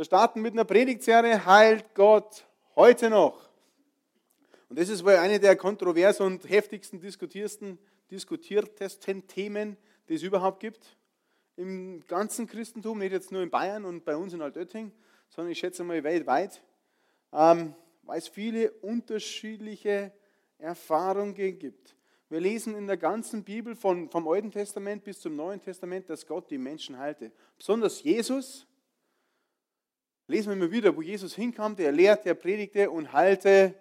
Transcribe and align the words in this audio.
Wir 0.00 0.06
starten 0.06 0.40
mit 0.40 0.54
einer 0.54 0.64
Predigtserie 0.64 1.44
Heilt 1.44 1.94
Gott 1.94 2.46
heute 2.74 3.10
noch. 3.10 3.50
Und 4.70 4.78
das 4.78 4.88
ist 4.88 5.04
wohl 5.04 5.16
eine 5.16 5.38
der 5.38 5.56
kontrovers 5.56 6.20
und 6.20 6.48
heftigsten 6.48 7.02
diskutiertesten, 7.02 7.78
diskutiertesten 8.10 9.26
Themen, 9.26 9.76
die 10.08 10.14
es 10.14 10.22
überhaupt 10.22 10.60
gibt. 10.60 10.96
Im 11.56 12.02
ganzen 12.06 12.46
Christentum, 12.46 12.96
nicht 12.96 13.12
jetzt 13.12 13.30
nur 13.30 13.42
in 13.42 13.50
Bayern 13.50 13.84
und 13.84 14.06
bei 14.06 14.16
uns 14.16 14.32
in 14.32 14.40
Altötting, 14.40 14.90
sondern 15.28 15.52
ich 15.52 15.58
schätze 15.58 15.84
mal 15.84 16.02
weltweit, 16.02 16.62
ähm, 17.34 17.74
weil 18.04 18.20
es 18.20 18.28
viele 18.28 18.70
unterschiedliche 18.70 20.12
Erfahrungen 20.56 21.34
gibt. 21.34 21.94
Wir 22.30 22.40
lesen 22.40 22.74
in 22.74 22.86
der 22.86 22.96
ganzen 22.96 23.44
Bibel 23.44 23.76
von, 23.76 24.08
vom 24.08 24.26
Alten 24.28 24.50
Testament 24.50 25.04
bis 25.04 25.20
zum 25.20 25.36
Neuen 25.36 25.60
Testament, 25.60 26.08
dass 26.08 26.26
Gott 26.26 26.50
die 26.50 26.56
Menschen 26.56 26.96
heilte. 26.96 27.32
Besonders 27.58 28.02
Jesus 28.02 28.66
lesen 30.30 30.50
wir 30.50 30.56
immer 30.56 30.70
wieder, 30.70 30.96
wo 30.96 31.02
Jesus 31.02 31.34
hinkam, 31.34 31.74
der 31.76 31.92
lehrte, 31.92 32.24
der 32.24 32.34
predigte 32.34 32.90
und 32.90 33.12
heilte 33.12 33.74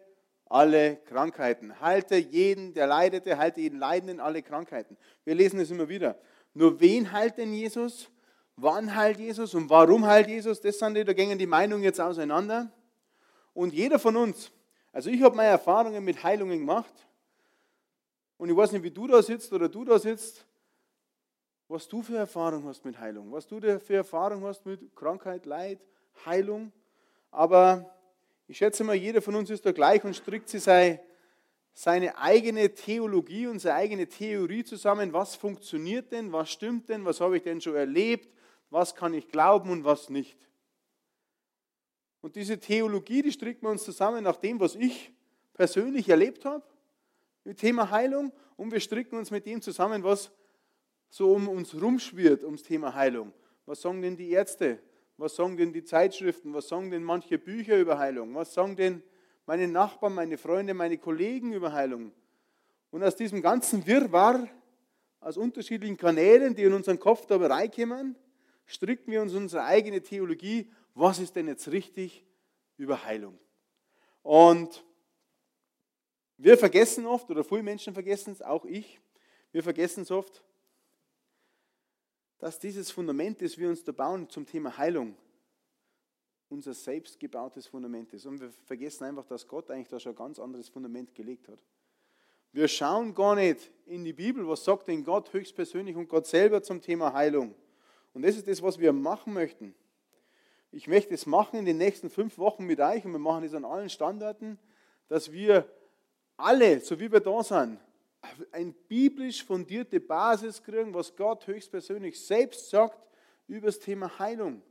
alle 0.45 0.97
Krankheiten. 1.05 1.79
Halte 1.79 2.15
jeden, 2.15 2.73
der 2.73 2.87
leidete, 2.87 3.37
halte 3.37 3.61
jeden 3.61 3.77
Leidenden 3.77 4.19
alle 4.19 4.41
Krankheiten. 4.41 4.97
Wir 5.23 5.35
lesen 5.35 5.59
es 5.59 5.69
immer 5.69 5.87
wieder. 5.87 6.17
Nur 6.55 6.79
wen 6.79 7.11
heilt 7.11 7.37
denn 7.37 7.53
Jesus? 7.53 8.09
Wann 8.55 8.95
heilt 8.95 9.19
Jesus 9.19 9.53
und 9.53 9.69
warum 9.69 10.05
heilt 10.05 10.27
Jesus? 10.27 10.59
Das 10.59 10.79
sind 10.79 10.95
die, 10.95 11.05
da 11.05 11.13
gehen 11.13 11.37
die 11.37 11.45
Meinungen 11.45 11.83
jetzt 11.83 12.01
auseinander. 12.01 12.71
Und 13.53 13.71
jeder 13.71 13.99
von 13.99 14.17
uns, 14.17 14.51
also 14.91 15.09
ich 15.11 15.21
habe 15.21 15.35
meine 15.35 15.49
Erfahrungen 15.49 16.03
mit 16.03 16.23
Heilungen 16.23 16.59
gemacht. 16.59 16.93
Und 18.37 18.49
ich 18.49 18.55
weiß 18.55 18.71
nicht, 18.71 18.83
wie 18.83 18.91
du 18.91 19.05
da 19.05 19.21
sitzt 19.21 19.53
oder 19.53 19.69
du 19.69 19.85
da 19.85 19.99
sitzt, 19.99 20.45
was 21.67 21.87
du 21.87 22.01
für 22.01 22.17
Erfahrung 22.17 22.65
hast 22.65 22.83
mit 22.83 22.99
Heilung, 22.99 23.31
was 23.31 23.45
du 23.45 23.59
für 23.79 23.95
Erfahrung 23.95 24.43
hast 24.45 24.65
mit 24.65 24.95
Krankheit, 24.95 25.45
Leid, 25.45 25.85
Heilung. 26.25 26.71
Aber 27.31 27.93
ich 28.47 28.57
schätze 28.57 28.83
mal, 28.83 28.95
jeder 28.95 29.21
von 29.21 29.35
uns 29.35 29.49
ist 29.49 29.65
da 29.65 29.71
gleich 29.71 30.03
und 30.03 30.15
strickt 30.15 30.49
sich 30.49 30.63
seine 30.63 32.17
eigene 32.17 32.73
Theologie 32.73 33.47
und 33.47 33.59
seine 33.59 33.75
eigene 33.75 34.07
Theorie 34.07 34.63
zusammen. 34.63 35.13
Was 35.13 35.35
funktioniert 35.35 36.11
denn? 36.11 36.31
Was 36.31 36.51
stimmt 36.51 36.89
denn? 36.89 37.05
Was 37.05 37.21
habe 37.21 37.37
ich 37.37 37.43
denn 37.43 37.61
schon 37.61 37.75
erlebt? 37.75 38.27
Was 38.69 38.95
kann 38.95 39.13
ich 39.13 39.29
glauben 39.29 39.69
und 39.69 39.83
was 39.83 40.09
nicht? 40.09 40.37
Und 42.21 42.35
diese 42.35 42.59
Theologie, 42.59 43.21
die 43.21 43.31
strickt 43.31 43.63
man 43.63 43.73
uns 43.73 43.83
zusammen 43.83 44.23
nach 44.23 44.37
dem, 44.37 44.59
was 44.59 44.75
ich 44.75 45.13
persönlich 45.53 46.09
erlebt 46.09 46.43
habe, 46.43 46.63
mit 47.45 47.59
Thema 47.59 47.89
Heilung. 47.89 48.33
Und 48.57 48.71
wir 48.71 48.79
stricken 48.79 49.17
uns 49.17 49.31
mit 49.31 49.45
dem 49.45 49.61
zusammen, 49.61 50.03
was 50.03 50.31
so 51.09 51.33
um 51.33 51.47
uns 51.47 51.73
rumschwirrt, 51.73 52.43
ums 52.43 52.63
Thema 52.63 52.93
Heilung. 52.93 53.31
Was 53.65 53.81
sagen 53.81 54.01
denn 54.01 54.17
die 54.17 54.31
Ärzte? 54.31 54.79
Was 55.19 55.35
sagen 55.35 55.57
denn 55.57 55.73
die 55.73 55.83
Zeitschriften? 55.83 56.53
Was 56.53 56.69
sagen 56.69 56.91
denn 56.91 57.03
manche 57.03 57.37
Bücher 57.37 57.77
über 57.77 57.99
Heilung? 57.99 58.33
Was 58.35 58.53
sagen 58.53 58.77
denn 58.77 59.03
meine 59.45 59.67
Nachbarn, 59.67 60.13
meine 60.13 60.37
Freunde, 60.37 60.73
meine 60.73 60.97
Kollegen 60.97 61.51
über 61.51 61.73
Heilung? 61.73 62.13
Und 62.89 63.03
aus 63.03 63.17
diesem 63.17 63.41
ganzen 63.41 63.85
Wirrwarr, 63.85 64.47
aus 65.19 65.35
unterschiedlichen 65.35 65.97
Kanälen, 65.97 66.55
die 66.55 66.63
in 66.63 66.71
unseren 66.71 66.99
Kopf 66.99 67.25
da 67.25 67.35
reinkommen, 67.35 68.15
stricken 68.65 69.11
wir 69.11 69.21
uns 69.21 69.33
unsere 69.33 69.65
eigene 69.65 70.01
Theologie. 70.01 70.71
Was 70.93 71.19
ist 71.19 71.35
denn 71.35 71.49
jetzt 71.49 71.69
richtig 71.69 72.25
über 72.77 73.03
Heilung? 73.03 73.37
Und 74.23 74.85
wir 76.37 76.57
vergessen 76.57 77.05
oft, 77.05 77.29
oder 77.29 77.43
viele 77.43 77.63
Menschen 77.63 77.93
vergessen 77.93 78.31
es, 78.31 78.41
auch 78.41 78.63
ich, 78.63 79.01
wir 79.51 79.63
vergessen 79.63 80.03
es 80.03 80.11
oft, 80.11 80.41
dass 82.39 82.57
dieses 82.57 82.89
Fundament, 82.89 83.41
das 83.41 83.57
wir 83.57 83.69
uns 83.69 83.83
da 83.83 83.91
bauen 83.91 84.29
zum 84.29 84.45
Thema 84.45 84.77
Heilung, 84.77 85.15
unser 86.49 86.73
selbstgebautes 86.73 87.67
Fundament 87.67 88.11
ist. 88.13 88.25
Und 88.25 88.41
wir 88.41 88.49
vergessen 88.65 89.03
einfach, 89.03 89.25
dass 89.25 89.47
Gott 89.47 89.69
eigentlich 89.69 89.89
da 89.89 89.99
schon 89.99 90.13
ein 90.13 90.17
ganz 90.17 90.39
anderes 90.39 90.67
Fundament 90.69 91.13
gelegt 91.13 91.47
hat. 91.47 91.59
Wir 92.51 92.67
schauen 92.67 93.13
gar 93.13 93.35
nicht 93.35 93.69
in 93.85 94.03
die 94.03 94.13
Bibel, 94.13 94.47
was 94.47 94.63
sagt 94.63 94.87
denn 94.87 95.03
Gott 95.03 95.31
höchstpersönlich 95.31 95.95
und 95.95 96.09
Gott 96.09 96.25
selber 96.25 96.63
zum 96.63 96.81
Thema 96.81 97.13
Heilung. 97.13 97.53
Und 98.13 98.23
das 98.23 98.35
ist 98.35 98.47
das, 98.47 98.63
was 98.63 98.79
wir 98.79 98.91
machen 98.91 99.33
möchten. 99.33 99.75
Ich 100.71 100.87
möchte 100.87 101.13
es 101.13 101.25
machen 101.25 101.59
in 101.59 101.65
den 101.65 101.77
nächsten 101.77 102.09
fünf 102.09 102.37
Wochen 102.39 102.65
mit 102.65 102.79
euch 102.79 103.05
und 103.05 103.11
wir 103.11 103.19
machen 103.19 103.43
es 103.43 103.53
an 103.53 103.65
allen 103.65 103.89
Standorten, 103.89 104.57
dass 105.07 105.31
wir 105.31 105.71
alle, 106.37 106.79
so 106.79 106.99
wie 106.99 107.11
wir 107.11 107.19
da 107.19 107.43
sind, 107.43 107.79
eine 108.51 108.71
biblisch 108.71 109.43
fundierte 109.43 109.99
Basis 109.99 110.61
kriegen, 110.61 110.93
was 110.93 111.15
Gott 111.15 111.47
höchstpersönlich 111.47 112.19
selbst 112.19 112.69
sagt 112.69 112.99
über 113.47 113.67
das 113.67 113.79
Thema 113.79 114.19
Heilung. 114.19 114.61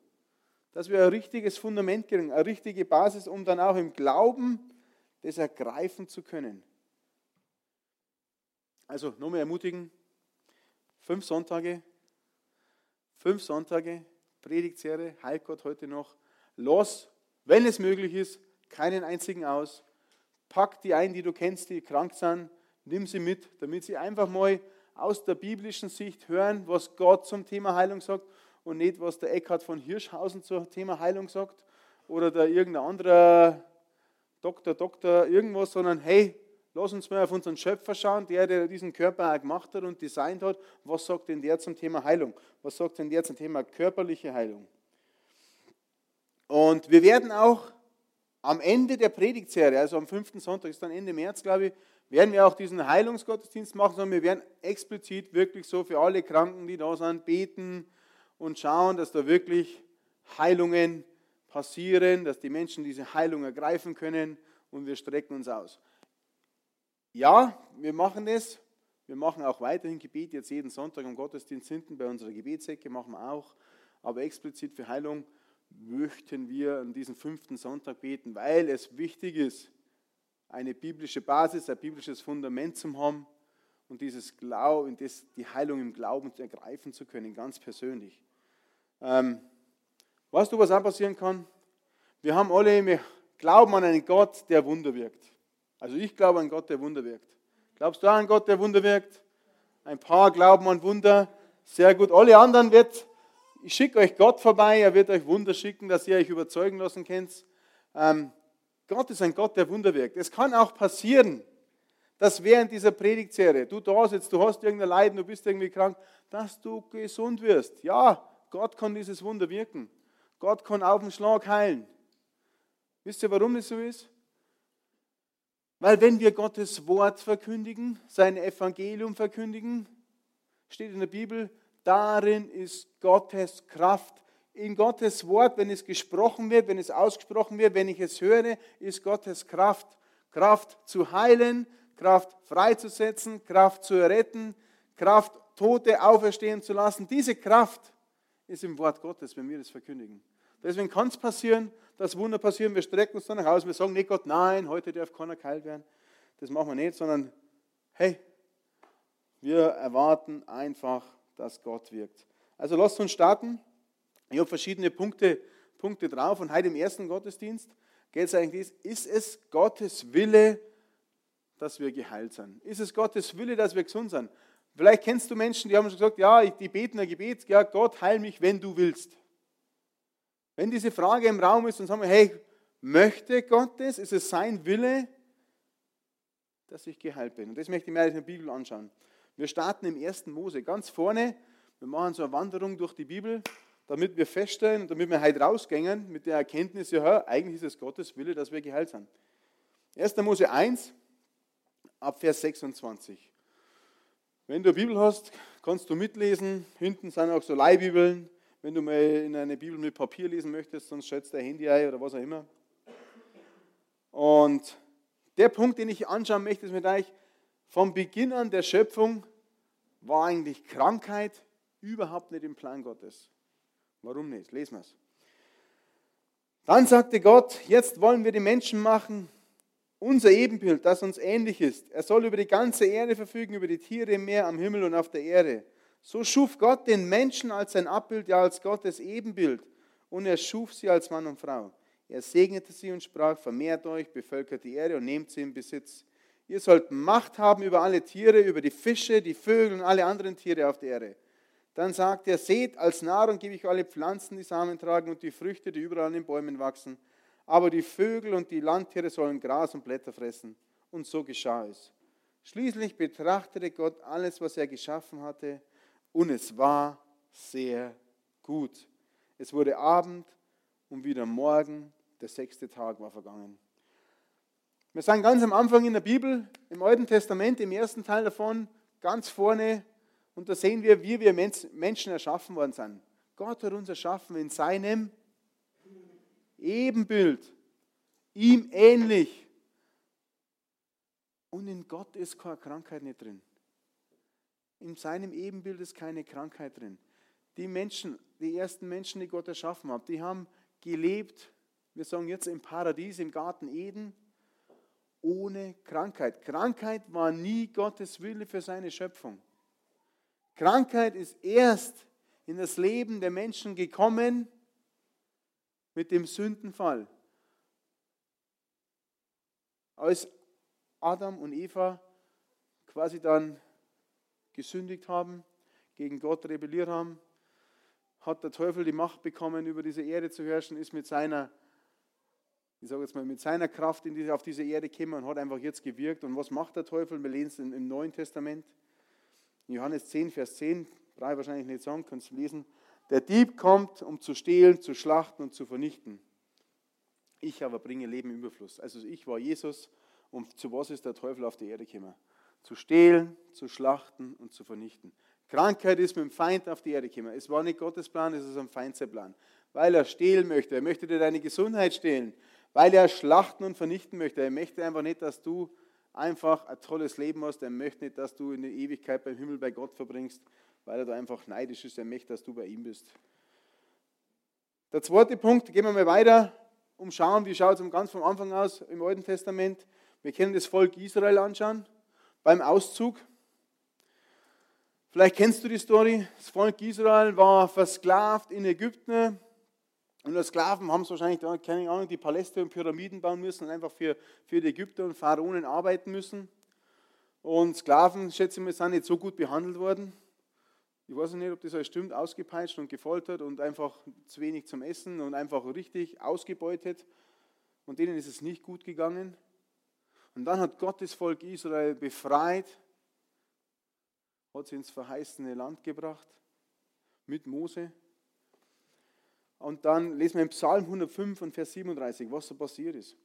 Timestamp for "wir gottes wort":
126.19-127.21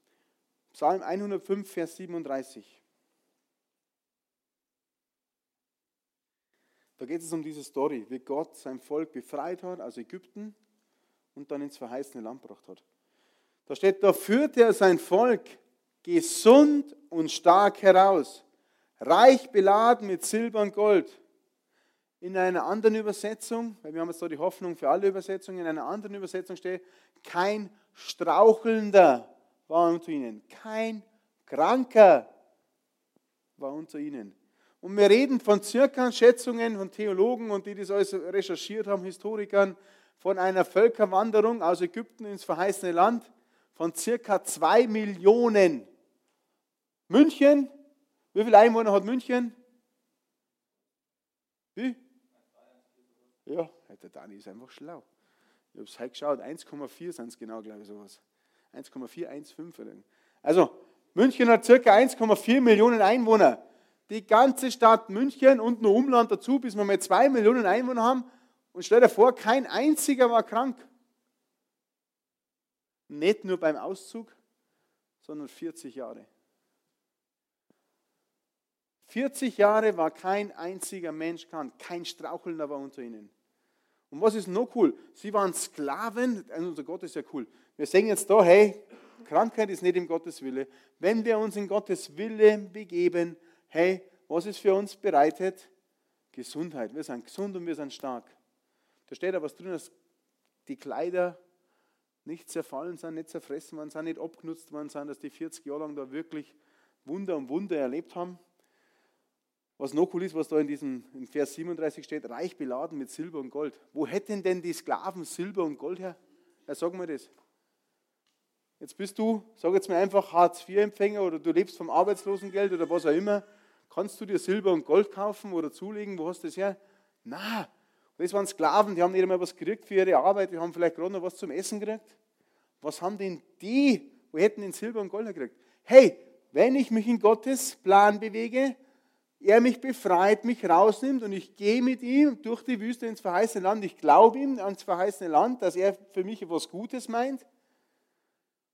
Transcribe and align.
Psalm 0.73 1.01
105, 1.01 1.69
Vers 1.71 1.95
37. 1.95 2.81
Da 6.97 7.05
geht 7.05 7.21
es 7.21 7.33
um 7.33 7.43
diese 7.43 7.63
Story, 7.63 8.05
wie 8.09 8.19
Gott 8.19 8.55
sein 8.55 8.79
Volk 8.79 9.11
befreit 9.11 9.61
hat 9.61 9.81
aus 9.81 9.97
Ägypten 9.97 10.55
und 11.35 11.51
dann 11.51 11.61
ins 11.61 11.77
verheißene 11.77 12.23
Land 12.23 12.41
gebracht 12.41 12.67
hat. 12.67 12.83
Da 13.65 13.75
steht, 13.75 14.03
da 14.03 14.13
führte 14.13 14.63
er 14.63 14.73
sein 14.73 14.97
Volk 14.97 15.41
gesund 16.01 16.95
und 17.09 17.31
stark 17.31 17.81
heraus, 17.81 18.43
reich 18.99 19.49
beladen 19.51 20.07
mit 20.07 20.23
Silber 20.25 20.61
und 20.61 20.73
Gold. 20.73 21.19
In 22.23 22.37
einer 22.37 22.63
anderen 22.63 22.95
Übersetzung, 22.95 23.75
weil 23.81 23.93
wir 23.93 23.99
haben 23.99 24.07
jetzt 24.07 24.21
da 24.21 24.29
die 24.29 24.37
Hoffnung 24.37 24.77
für 24.77 24.87
alle 24.89 25.09
Übersetzungen, 25.09 25.59
in 25.59 25.67
einer 25.67 25.83
anderen 25.83 26.15
Übersetzung 26.15 26.55
steht, 26.55 26.81
kein 27.21 27.69
Strauchelnder 27.91 29.27
war 29.67 29.89
unter 29.89 30.07
ihnen, 30.07 30.41
kein 30.47 31.03
Kranker 31.45 32.33
war 33.57 33.73
unter 33.73 33.99
ihnen. 33.99 34.33
Und 34.79 34.95
wir 34.95 35.09
reden 35.09 35.41
von 35.41 35.61
circa 35.61 36.13
Schätzungen 36.13 36.77
von 36.77 36.91
Theologen 36.91 37.51
und 37.51 37.65
die 37.65 37.75
das 37.75 37.91
alles 37.91 38.13
recherchiert 38.13 38.87
haben, 38.87 39.03
Historikern, 39.03 39.75
von 40.15 40.39
einer 40.39 40.63
Völkerwanderung 40.63 41.61
aus 41.61 41.81
Ägypten 41.81 42.23
ins 42.23 42.45
verheißene 42.45 42.93
Land 42.93 43.29
von 43.73 43.93
circa 43.93 44.41
zwei 44.45 44.87
Millionen. 44.87 45.85
München, 47.09 47.69
wie 48.31 48.45
viele 48.45 48.59
Einwohner 48.59 48.93
hat 48.93 49.03
München? 49.03 49.53
Wie? 51.75 51.97
Ja, 53.45 53.69
der 54.01 54.09
Dani 54.09 54.35
ist 54.35 54.47
einfach 54.47 54.71
schlau. 54.71 55.03
Ich 55.73 55.79
habe 55.79 55.89
es 55.89 55.99
heute 55.99 56.09
geschaut, 56.09 56.39
1,4 56.39 57.11
sind 57.11 57.27
es 57.29 57.37
genau, 57.37 57.61
glaube 57.61 57.81
ich, 57.81 57.87
sowas. 57.87 58.21
1,4, 58.73 59.27
1,5. 59.27 60.03
Also, 60.41 60.69
München 61.13 61.49
hat 61.49 61.65
circa 61.65 61.93
1,4 61.93 62.61
Millionen 62.61 63.01
Einwohner. 63.01 63.63
Die 64.09 64.25
ganze 64.25 64.71
Stadt 64.71 65.09
München 65.09 65.59
und 65.59 65.81
nur 65.81 65.95
Umland 65.95 66.31
dazu, 66.31 66.59
bis 66.59 66.75
wir 66.75 66.83
mal 66.83 66.99
2 66.99 67.29
Millionen 67.29 67.65
Einwohner 67.65 68.03
haben. 68.03 68.23
Und 68.71 68.83
stell 68.83 69.01
dir 69.01 69.09
vor, 69.09 69.33
kein 69.35 69.65
einziger 69.67 70.29
war 70.29 70.43
krank. 70.43 70.77
Nicht 73.07 73.43
nur 73.43 73.59
beim 73.59 73.77
Auszug, 73.77 74.35
sondern 75.21 75.47
40 75.47 75.95
Jahre. 75.95 76.25
40 79.13 79.57
Jahre 79.57 79.95
war 79.95 80.09
kein 80.09 80.51
einziger 80.53 81.11
Mensch 81.11 81.47
krank, 81.47 81.73
kein 81.77 82.03
Strauchelnder 82.03 82.67
war 82.67 82.79
unter 82.79 83.03
ihnen. 83.03 83.29
Und 84.09 84.21
was 84.21 84.33
ist 84.33 84.47
noch 84.47 84.75
cool? 84.75 84.97
Sie 85.13 85.31
waren 85.31 85.53
Sklaven, 85.53 86.43
also 86.49 86.69
unser 86.69 86.83
Gott 86.83 87.03
ist 87.03 87.15
ja 87.15 87.21
cool. 87.31 87.45
Wir 87.77 87.85
sehen 87.85 88.07
jetzt 88.07 88.27
da, 88.27 88.43
hey, 88.43 88.83
Krankheit 89.25 89.69
ist 89.69 89.83
nicht 89.83 89.97
im 89.97 90.07
Gottes 90.07 90.41
Wille. 90.41 90.67
Wenn 90.97 91.23
wir 91.23 91.37
uns 91.37 91.55
in 91.55 91.67
Gottes 91.67 92.17
Wille 92.17 92.57
begeben, 92.57 93.37
hey, 93.67 94.01
was 94.27 94.47
ist 94.47 94.57
für 94.57 94.73
uns 94.73 94.95
bereitet? 94.95 95.69
Gesundheit. 96.31 96.95
Wir 96.95 97.03
sind 97.03 97.23
gesund 97.23 97.55
und 97.55 97.67
wir 97.67 97.75
sind 97.75 97.93
stark. 97.93 98.25
Da 99.05 99.13
steht 99.13 99.35
da 99.35 99.43
was 99.43 99.53
drin, 99.53 99.69
dass 99.69 99.91
die 100.67 100.75
Kleider 100.75 101.37
nicht 102.25 102.49
zerfallen 102.49 102.97
sind, 102.97 103.13
nicht 103.13 103.29
zerfressen 103.29 103.77
worden 103.77 103.91
sind, 103.91 104.05
nicht 104.05 104.17
abgenutzt 104.17 104.71
worden 104.71 104.89
sind, 104.89 105.07
dass 105.07 105.19
die 105.19 105.29
40 105.29 105.65
Jahre 105.65 105.81
lang 105.81 105.95
da 105.95 106.09
wirklich 106.09 106.55
Wunder 107.05 107.37
und 107.37 107.49
Wunder 107.49 107.77
erlebt 107.77 108.15
haben. 108.15 108.39
Was 109.83 109.93
noch 109.93 110.13
cool 110.13 110.23
ist, 110.23 110.33
was 110.33 110.47
da 110.47 110.57
in 110.59 110.67
diesem 110.67 111.03
in 111.13 111.27
Vers 111.27 111.55
37 111.55 112.05
steht, 112.05 112.29
reich 112.29 112.55
beladen 112.55 112.97
mit 112.97 113.09
Silber 113.09 113.39
und 113.39 113.49
Gold. 113.49 113.77
Wo 113.91 114.07
hätten 114.07 114.41
denn 114.41 114.61
die 114.61 114.71
Sklaven 114.71 115.25
Silber 115.25 115.65
und 115.65 115.77
Gold 115.77 115.99
her? 115.99 116.15
Ja, 116.65 116.73
sag 116.73 116.93
mir 116.93 117.05
das. 117.05 117.29
Jetzt 118.79 118.95
bist 118.95 119.19
du, 119.19 119.43
sag 119.57 119.73
jetzt 119.73 119.89
mal 119.89 119.97
einfach 119.97 120.31
Hartz-IV-Empfänger 120.31 121.21
oder 121.21 121.37
du 121.37 121.51
lebst 121.51 121.75
vom 121.75 121.89
Arbeitslosengeld 121.89 122.71
oder 122.71 122.89
was 122.89 123.05
auch 123.05 123.11
immer. 123.11 123.43
Kannst 123.93 124.21
du 124.21 124.25
dir 124.25 124.39
Silber 124.39 124.71
und 124.71 124.85
Gold 124.85 125.11
kaufen 125.11 125.51
oder 125.51 125.69
zulegen? 125.69 126.17
Wo 126.17 126.29
hast 126.29 126.45
du 126.45 126.47
das 126.47 126.55
her? 126.55 126.77
Na, 127.25 127.67
das 128.15 128.31
waren 128.31 128.47
Sklaven, 128.47 128.95
die 128.95 129.03
haben 129.03 129.11
nicht 129.11 129.23
einmal 129.23 129.41
was 129.41 129.53
gekriegt 129.53 129.85
für 129.85 129.95
ihre 129.95 130.15
Arbeit, 130.15 130.53
die 130.53 130.59
haben 130.59 130.71
vielleicht 130.71 130.95
gerade 130.95 131.11
noch 131.11 131.23
was 131.23 131.35
zum 131.35 131.51
Essen 131.51 131.81
gekriegt. 131.81 132.15
Was 132.79 133.01
haben 133.01 133.17
denn 133.17 133.41
die, 133.61 134.13
wo 134.31 134.37
hätten 134.37 134.61
den 134.61 134.71
Silber 134.71 135.01
und 135.01 135.09
Gold 135.09 135.27
gekriegt? 135.27 135.57
Hey, 135.81 136.15
wenn 136.53 136.73
ich 136.73 136.89
mich 136.89 137.05
in 137.05 137.19
Gottes 137.19 137.75
Plan 137.75 138.21
bewege, 138.21 138.77
er 139.43 139.61
mich 139.61 139.81
befreit, 139.81 140.45
mich 140.45 140.63
rausnimmt 140.65 141.23
und 141.23 141.31
ich 141.31 141.55
gehe 141.55 141.81
mit 141.81 142.01
ihm 142.01 142.41
durch 142.41 142.63
die 142.63 142.79
Wüste 142.79 143.05
ins 143.05 143.21
verheißene 143.21 143.63
Land. 143.63 143.83
Ich 143.85 143.97
glaube 143.97 144.39
ihm 144.39 144.59
ans 144.59 144.83
verheißene 144.83 145.29
Land, 145.29 145.61
dass 145.61 145.75
er 145.75 145.95
für 146.13 146.23
mich 146.23 146.41
etwas 146.41 146.69
Gutes 146.69 147.07
meint. 147.07 147.45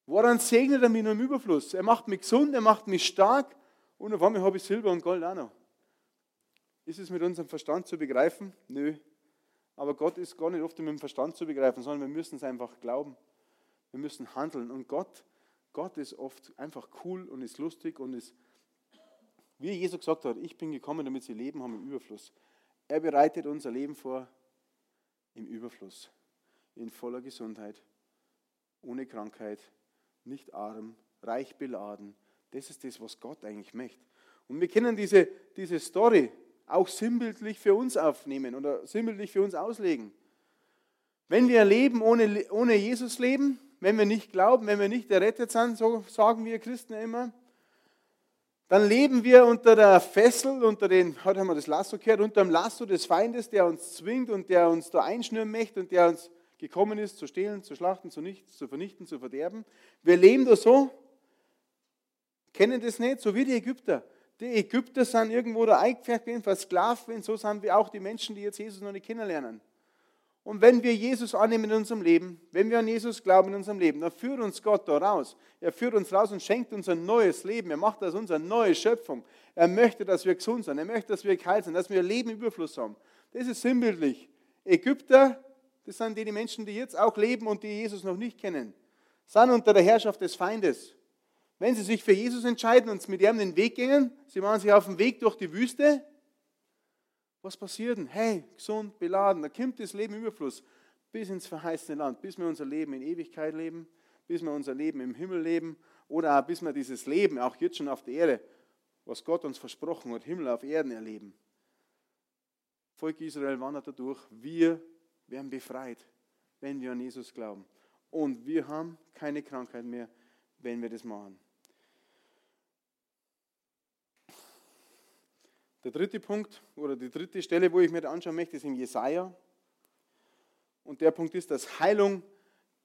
Woran 0.06 0.40
segnet 0.40 0.82
er 0.82 0.90
mich 0.90 1.04
nur 1.04 1.12
im 1.12 1.20
Überfluss? 1.20 1.74
Er 1.74 1.84
macht 1.84 2.08
mich 2.08 2.22
gesund, 2.22 2.54
er 2.54 2.62
macht 2.62 2.88
mich 2.88 3.06
stark 3.06 3.56
und 3.98 4.14
auf 4.14 4.22
einmal 4.22 4.42
habe 4.42 4.58
ich 4.58 4.64
Silber 4.64 4.92
und 4.92 5.02
Gold 5.02 5.24
auch 5.24 5.36
noch. 5.36 5.52
Ist 6.86 7.00
es 7.00 7.10
mit 7.10 7.22
unserem 7.22 7.48
Verstand 7.48 7.88
zu 7.88 7.98
begreifen? 7.98 8.54
Nö, 8.68 8.96
aber 9.80 9.94
Gott 9.94 10.18
ist 10.18 10.36
gar 10.36 10.50
nicht 10.50 10.62
oft 10.62 10.78
mit 10.80 10.90
dem 10.90 11.00
Verstand 11.00 11.38
zu 11.38 11.46
begreifen, 11.46 11.82
sondern 11.82 12.10
wir 12.10 12.14
müssen 12.14 12.36
es 12.36 12.44
einfach 12.44 12.82
glauben. 12.82 13.16
Wir 13.92 14.00
müssen 14.02 14.36
handeln. 14.36 14.72
Und 14.72 14.90
Gott, 14.90 15.24
Gott 15.72 15.96
ist 15.96 16.20
oft 16.20 16.52
einfach 16.58 16.90
cool 17.06 17.30
und 17.30 17.42
ist 17.42 17.60
lustig 17.60 17.98
und 17.98 18.14
ist, 18.14 18.36
wie 19.60 19.72
Jesus 19.72 20.00
gesagt 20.00 20.26
hat, 20.26 20.38
ich 20.38 20.58
bin 20.58 20.72
gekommen, 20.72 21.06
damit 21.06 21.24
sie 21.24 21.34
Leben 21.34 21.62
haben 21.62 21.76
im 21.76 21.88
Überfluss. 21.90 22.34
Er 22.88 23.02
bereitet 23.02 23.46
unser 23.46 23.72
Leben 23.72 23.96
vor 23.96 24.28
im 25.36 25.46
Überfluss, 25.46 26.10
in 26.76 26.90
voller 26.90 27.22
Gesundheit, 27.22 27.84
ohne 28.82 29.06
Krankheit, 29.06 29.60
nicht 30.24 30.54
arm, 30.54 30.96
reich 31.22 31.56
beladen. 31.56 32.16
Das 32.52 32.70
ist 32.70 32.84
das, 32.84 33.00
was 33.00 33.20
Gott 33.20 33.44
eigentlich 33.44 33.74
möchte. 33.74 34.04
Und 34.48 34.60
wir 34.60 34.68
kennen 34.68 34.96
diese, 34.96 35.28
diese 35.56 35.80
Story 35.80 36.32
auch 36.66 36.88
sinnbildlich 36.88 37.60
für 37.60 37.76
uns 37.76 37.98
aufnehmen 37.98 38.56
oder 38.56 38.86
sinnbildlich 38.88 39.32
für 39.32 39.42
uns 39.42 39.56
auslegen. 39.56 40.12
Wenn 41.28 41.48
wir 41.48 41.64
leben 41.66 42.02
ohne, 42.02 42.46
ohne 42.52 42.76
Jesus 42.76 43.20
leben, 43.20 43.60
wenn 43.80 43.98
wir 43.98 44.06
nicht 44.06 44.32
glauben, 44.32 44.68
wenn 44.68 44.80
wir 44.80 44.90
nicht 44.90 45.12
errettet 45.12 45.52
sind, 45.52 45.78
so 45.78 46.04
sagen 46.08 46.46
wir 46.46 46.60
Christen 46.60 46.94
immer, 46.94 47.32
dann 48.70 48.88
leben 48.88 49.24
wir 49.24 49.46
unter 49.46 49.76
der 49.76 50.00
Fessel, 50.00 50.64
unter 50.64 50.88
den, 50.88 51.16
heute 51.26 51.40
haben 51.40 51.48
wir 51.48 51.56
das 51.56 51.66
Lasso 51.66 51.98
gehört, 51.98 52.22
unter 52.22 52.44
dem 52.44 52.52
Lasso 52.52 52.86
des 52.86 53.08
Feindes, 53.08 53.50
der 53.50 53.66
uns 53.66 53.94
zwingt 53.94 54.30
und 54.30 54.48
der 54.48 54.70
uns 54.70 54.92
da 54.92 55.02
einschnüren 55.02 55.50
möchte 55.50 55.80
und 55.80 55.92
der 55.92 56.10
uns 56.10 56.30
gekommen 56.60 57.00
ist, 57.00 57.18
zu 57.18 57.26
stehlen, 57.26 57.64
zu 57.64 57.76
schlachten, 57.76 58.12
zu 58.12 58.22
nichts, 58.22 58.58
zu 58.58 58.68
vernichten, 58.68 59.08
zu 59.08 59.18
verderben. 59.18 59.66
Wir 60.04 60.18
leben 60.18 60.46
da 60.46 60.56
so, 60.56 60.92
kennen 62.54 62.80
das 62.80 63.00
nicht, 63.00 63.22
so 63.22 63.34
wie 63.34 63.44
die 63.44 63.56
Ägypter. 63.56 64.04
Die 64.40 64.46
Ägypter 64.46 65.04
sind 65.04 65.32
irgendwo 65.32 65.66
da 65.66 65.80
eingepfercht 65.80 66.26
gewesen, 66.26 66.44
versklavt 66.44 67.08
gewesen, 67.08 67.24
so 67.24 67.36
sind 67.38 67.64
wir 67.64 67.76
auch 67.76 67.90
die 67.90 68.00
Menschen, 68.00 68.36
die 68.36 68.44
jetzt 68.44 68.60
Jesus 68.60 68.82
noch 68.82 68.92
nicht 68.92 69.06
kennenlernen. 69.06 69.62
Und 70.44 70.62
wenn 70.62 70.82
wir 70.82 70.96
Jesus 70.96 71.36
annehmen 71.36 71.66
in 71.66 71.74
unserem 71.74 72.02
Leben, 72.02 72.40
wenn 72.52 72.70
wir 72.70 72.80
an 72.80 72.88
Jesus 72.88 73.22
glauben 73.22 73.50
in 73.50 73.56
unserem 73.56 73.80
Leben, 73.80 74.00
dann 74.00 74.12
führt 74.12 74.40
uns 74.40 74.62
Gott 74.64 74.88
da 74.88 74.98
raus. 74.98 75.36
Er 75.60 75.72
führt 75.72 75.94
uns 75.94 76.12
raus 76.12 76.32
und 76.32 76.42
schenkt 76.42 76.74
uns 76.74 76.88
ein 76.88 77.06
neues 77.06 77.44
Leben. 77.44 77.70
Er 77.72 77.78
macht 77.78 78.02
aus 78.04 78.16
uns 78.16 78.32
eine 78.32 78.44
neue 78.44 78.74
Schöpfung. 78.74 79.24
Er 79.54 79.68
möchte, 79.68 80.06
dass 80.06 80.26
wir 80.26 80.34
gesund 80.34 80.66
sind. 80.66 80.78
Er 80.78 80.86
möchte, 80.86 81.12
dass 81.12 81.24
wir 81.24 81.36
geheilt 81.36 81.66
sind, 81.66 81.74
dass 81.74 81.90
wir 81.90 82.02
Leben 82.02 82.32
Überfluss 82.32 82.78
haben. 82.78 82.96
Das 83.32 83.48
ist 83.48 83.62
sinnbildlich. 83.62 84.30
Ägypter, 84.64 85.44
das 85.86 85.98
sind 85.98 86.18
die 86.18 86.32
Menschen, 86.32 86.66
die 86.66 86.76
jetzt 86.76 86.98
auch 86.98 87.18
leben 87.18 87.48
und 87.48 87.64
die 87.64 87.68
Jesus 87.68 88.04
noch 88.04 88.18
nicht 88.18 88.38
kennen, 88.38 88.74
sind 89.26 89.50
unter 89.52 89.74
der 89.74 89.84
Herrschaft 89.84 90.22
des 90.22 90.36
Feindes. 90.36 90.96
Wenn 91.60 91.76
sie 91.76 91.84
sich 91.84 92.04
für 92.04 92.14
Jesus 92.14 92.46
entscheiden 92.46 92.90
und 92.90 93.08
mit 93.10 93.22
ihm 93.22 93.38
den 93.38 93.56
Weg 93.56 93.76
gehen, 93.76 94.12
sie 94.28 94.40
machen 94.40 94.62
sich 94.62 94.72
auf 94.72 94.86
den 94.86 94.98
Weg 94.98 95.20
durch 95.20 95.36
die 95.36 95.52
Wüste, 95.52 96.04
was 97.42 97.56
passiert 97.56 97.98
denn? 97.98 98.08
Hey, 98.08 98.44
gesund, 98.56 98.98
beladen, 99.00 99.42
da 99.42 99.50
kommt 99.50 99.80
das 99.80 99.94
Leben 99.94 100.16
im 100.16 100.22
Überfluss 100.22 100.64
bis 101.12 101.30
ins 101.30 101.48
verheißene 101.48 101.98
Land, 101.98 102.22
bis 102.22 102.38
wir 102.38 102.48
unser 102.48 102.66
Leben 102.66 102.94
in 102.94 103.02
Ewigkeit 103.02 103.56
leben, 103.56 103.88
bis 104.28 104.42
wir 104.42 104.52
unser 104.52 104.76
Leben 104.76 105.00
im 105.02 105.16
Himmel 105.16 105.42
leben 105.42 105.78
oder 106.08 106.40
auch 106.40 106.46
bis 106.46 106.62
wir 106.62 106.74
dieses 106.74 107.06
Leben, 107.06 107.40
auch 107.40 107.56
jetzt 107.58 107.78
schon 107.78 107.88
auf 107.88 108.04
der 108.04 108.14
Erde, 108.14 108.42
was 109.06 109.24
Gott 109.24 109.46
uns 109.46 109.58
versprochen 109.58 110.14
hat, 110.14 110.24
Himmel 110.24 110.48
auf 110.48 110.64
Erden 110.64 110.92
erleben. 110.92 111.34
Volk 112.94 113.22
Israel 113.22 113.60
wandert 113.60 113.88
dadurch, 113.88 114.20
wir 114.30 114.82
werden 115.28 115.50
befreit, 115.50 116.06
wenn 116.60 116.82
wir 116.82 116.92
an 116.92 117.00
Jesus 117.00 117.34
glauben. 117.34 117.66
Und 118.12 118.46
wir 118.46 118.68
haben 118.68 118.98
keine 119.14 119.42
Krankheit 119.42 119.86
mehr, 119.86 120.10
wenn 120.60 120.82
wir 120.82 120.90
das 120.90 121.04
machen. 121.04 121.40
Der 125.84 125.92
dritte 125.92 126.20
Punkt 126.20 126.62
oder 126.76 126.96
die 126.96 127.10
dritte 127.10 127.42
Stelle, 127.42 127.72
wo 127.72 127.80
ich 127.80 127.92
mir 127.92 128.08
anschauen 128.10 128.36
möchte, 128.36 128.58
ist 128.58 128.66
in 128.66 128.76
Jesaja. 128.76 129.34
Und 130.84 131.02
der 131.02 131.12
Punkt 131.12 131.36
ist, 131.36 131.52
dass 131.52 131.80
Heilung 131.80 132.24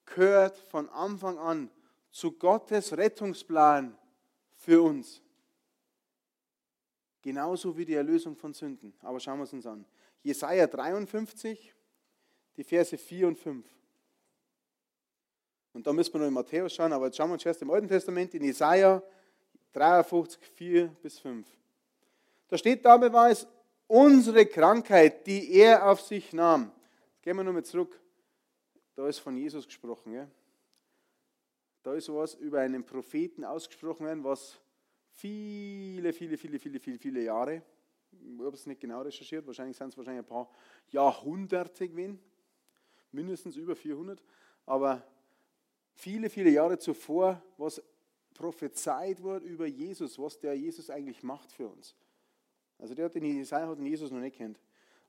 gehört 0.05 0.57
von 0.59 0.89
Anfang 0.91 1.39
an 1.39 1.71
zu 2.11 2.33
Gottes 2.33 2.97
Rettungsplan 2.97 3.97
für 4.55 4.83
uns. 4.83 5.23
Genauso 7.23 7.77
wie 7.77 7.85
die 7.85 7.95
Erlösung 7.95 8.37
von 8.37 8.53
Sünden. 8.53 8.95
Aber 9.01 9.19
schauen 9.19 9.39
wir 9.39 9.45
es 9.45 9.53
uns 9.53 9.67
an. 9.67 9.85
Jesaja 10.23 10.67
53, 10.67 11.75
die 12.57 12.65
Verse 12.65 12.97
4 12.97 13.29
und 13.29 13.39
5. 13.39 13.67
Und 15.73 15.87
da 15.87 15.93
müssen 15.93 16.13
wir 16.13 16.21
noch 16.21 16.29
in 16.29 16.35
Matthäus 16.35 16.75
schauen, 16.75 16.93
aber 16.93 17.07
jetzt 17.07 17.17
schauen 17.17 17.31
wir 17.31 17.35
uns 17.35 17.45
erst 17.45 17.63
im 17.63 17.71
Alten 17.71 17.89
Testament 17.89 18.33
in 18.35 18.45
Jesaja 18.45 19.03
53, 19.73 20.41
4 20.55 20.87
bis 21.03 21.19
5. 21.19 21.47
Da 22.55 22.59
steht, 22.59 22.85
dabei 22.85 23.13
war 23.13 23.31
es 23.31 23.49
unsere 23.89 24.47
Krankheit, 24.47 25.27
die 25.27 25.55
er 25.55 25.91
auf 25.91 26.01
sich 26.03 26.33
nahm. 26.33 26.71
Gehen 27.21 27.37
wir 27.37 27.43
nochmal 27.43 27.65
zurück. 27.65 28.01
Da 28.95 29.09
ist 29.09 29.19
von 29.19 29.37
Jesus 29.37 29.67
gesprochen. 29.67 30.13
Ja? 30.13 30.29
Da 31.83 31.95
ist 31.95 32.09
was 32.11 32.35
über 32.35 32.61
einen 32.61 32.87
Propheten 32.87 33.45
ausgesprochen 33.45 34.07
worden, 34.07 34.23
was 34.23 34.61
viele, 35.15 36.13
viele, 36.13 36.39
viele, 36.39 36.61
viele, 36.61 36.79
viele, 36.79 36.97
viele 37.01 37.23
Jahre, 37.25 37.61
ich 38.13 38.39
habe 38.39 38.55
es 38.55 38.67
nicht 38.67 38.81
genau 38.81 39.03
recherchiert, 39.03 39.45
wahrscheinlich 39.49 39.77
sind 39.77 39.89
es 39.89 39.97
wahrscheinlich 39.97 40.23
ein 40.23 40.29
paar 40.29 40.49
Jahrhunderte 40.91 41.89
gewesen, 41.89 42.21
mindestens 43.11 43.57
über 43.57 43.75
400, 43.75 44.23
aber 44.65 45.03
viele, 45.93 46.31
viele 46.31 46.51
Jahre 46.51 46.79
zuvor, 46.79 47.43
was 47.59 47.83
prophezeit 48.33 49.21
wurde 49.21 49.45
über 49.45 49.67
Jesus, 49.67 50.17
was 50.21 50.39
der 50.39 50.55
Jesus 50.55 50.89
eigentlich 50.89 51.25
macht 51.25 51.51
für 51.51 51.67
uns. 51.67 51.97
Also 52.79 52.95
der 52.95 53.07
hat 53.07 53.15
den 53.15 53.25
Jesaja 53.25 53.69
hat 53.69 53.79
den 53.79 53.87
Jesus 53.87 54.11
noch 54.11 54.21
nicht 54.21 54.37
kennt, 54.37 54.59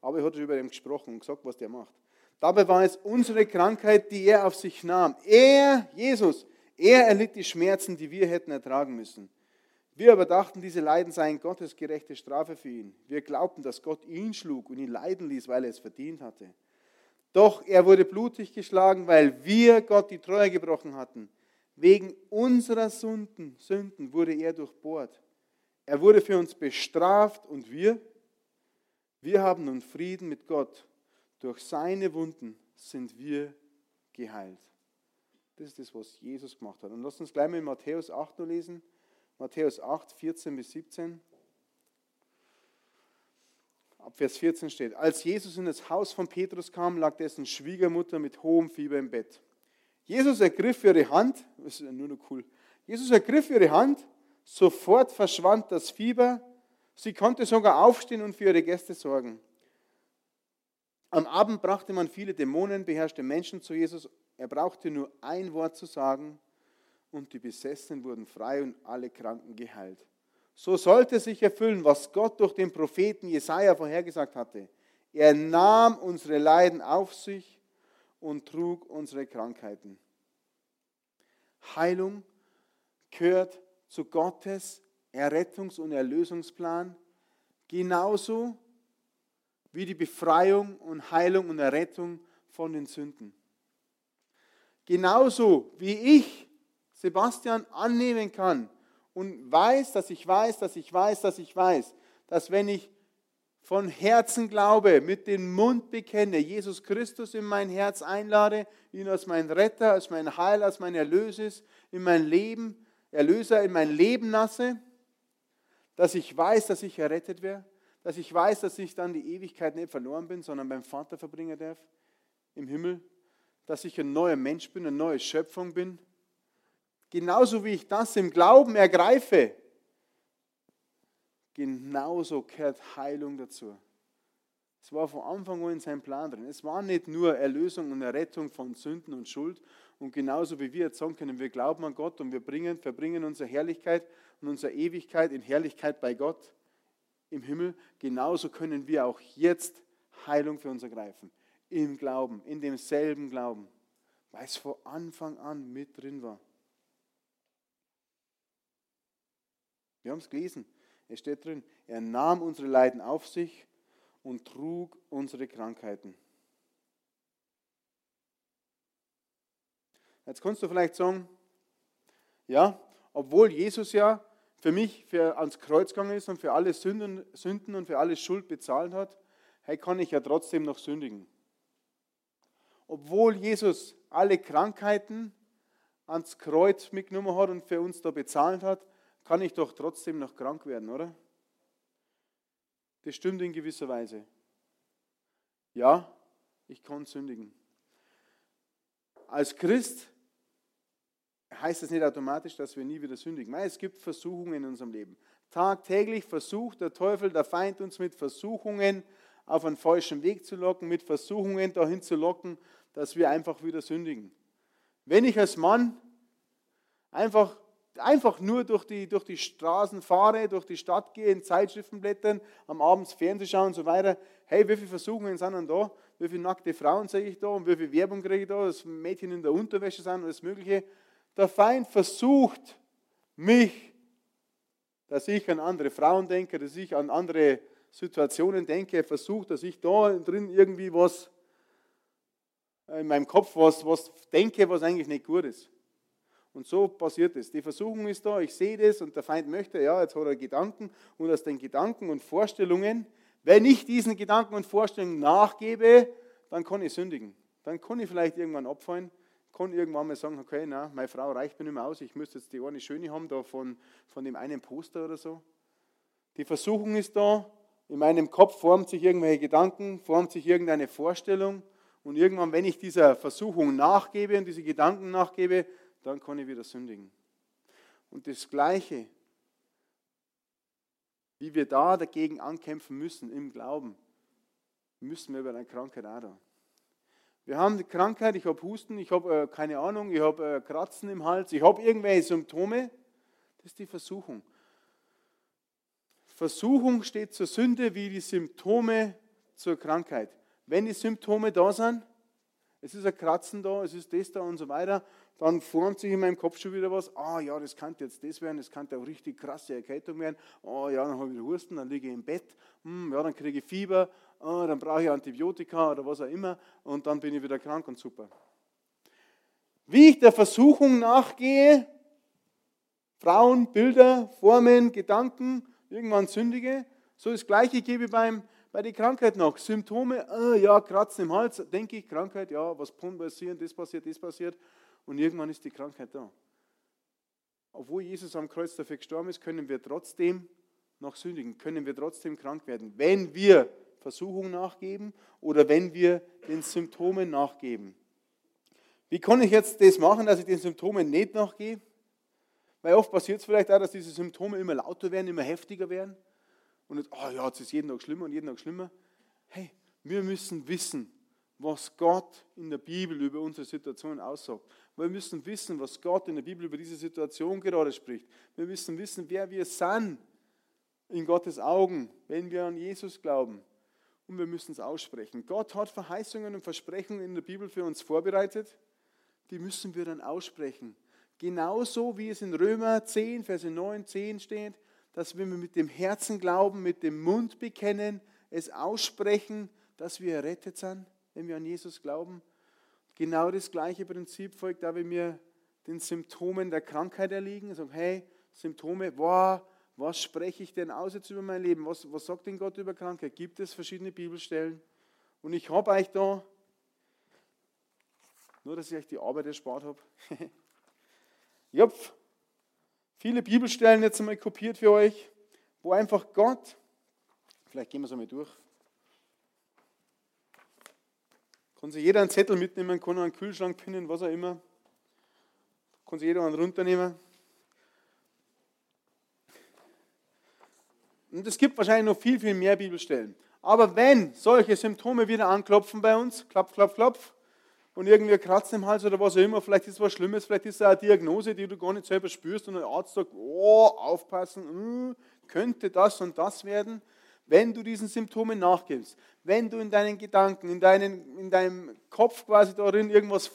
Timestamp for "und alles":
230.16-230.44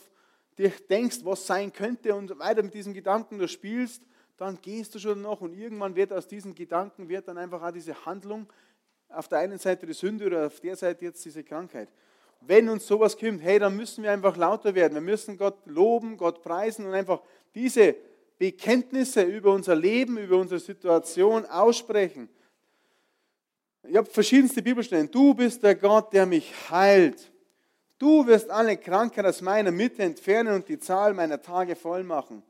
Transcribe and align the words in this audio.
dir 0.56 0.72
denkst, 0.88 1.18
was 1.22 1.46
sein 1.46 1.72
könnte 1.72 2.14
und 2.14 2.38
weiter 2.38 2.62
mit 2.62 2.74
diesen 2.74 2.94
Gedanken 2.94 3.38
du 3.38 3.48
spielst, 3.48 4.02
dann 4.40 4.60
gehst 4.60 4.94
du 4.94 4.98
schon 4.98 5.22
noch 5.22 5.40
und 5.40 5.52
irgendwann 5.52 5.94
wird 5.94 6.12
aus 6.12 6.26
diesen 6.26 6.54
Gedanken 6.54 7.08
wird 7.08 7.28
dann 7.28 7.38
einfach 7.38 7.62
auch 7.62 7.72
diese 7.72 8.04
Handlung 8.06 8.46
auf 9.08 9.28
der 9.28 9.38
einen 9.38 9.58
Seite 9.58 9.86
die 9.86 9.92
Sünde 9.92 10.26
oder 10.26 10.46
auf 10.46 10.60
der 10.60 10.76
Seite 10.76 11.04
jetzt 11.04 11.24
diese 11.24 11.44
Krankheit 11.44 11.88
wenn 12.40 12.68
uns 12.68 12.86
sowas 12.86 13.16
kommt, 13.18 13.42
hey, 13.42 13.58
dann 13.58 13.76
müssen 13.76 14.02
wir 14.02 14.12
einfach 14.12 14.36
lauter 14.36 14.74
werden. 14.74 14.94
Wir 14.94 15.00
müssen 15.00 15.36
Gott 15.36 15.58
loben, 15.66 16.16
Gott 16.16 16.42
preisen 16.42 16.86
und 16.86 16.94
einfach 16.94 17.20
diese 17.54 17.94
Bekenntnisse 18.38 19.22
über 19.22 19.52
unser 19.52 19.74
Leben, 19.74 20.16
über 20.16 20.38
unsere 20.38 20.60
Situation 20.60 21.44
aussprechen. 21.46 22.28
Ich 23.82 23.96
habe 23.96 24.08
verschiedenste 24.08 24.62
Bibelstellen. 24.62 25.10
Du 25.10 25.34
bist 25.34 25.62
der 25.62 25.74
Gott, 25.74 26.12
der 26.12 26.26
mich 26.26 26.52
heilt. 26.70 27.30
Du 27.98 28.26
wirst 28.26 28.48
alle 28.48 28.76
Krankheit 28.78 29.26
aus 29.26 29.42
meiner 29.42 29.70
Mitte 29.70 30.02
entfernen 30.02 30.54
und 30.54 30.68
die 30.68 30.78
Zahl 30.78 31.12
meiner 31.12 31.40
Tage 31.40 31.76
voll 31.76 32.02
machen. 32.02 32.42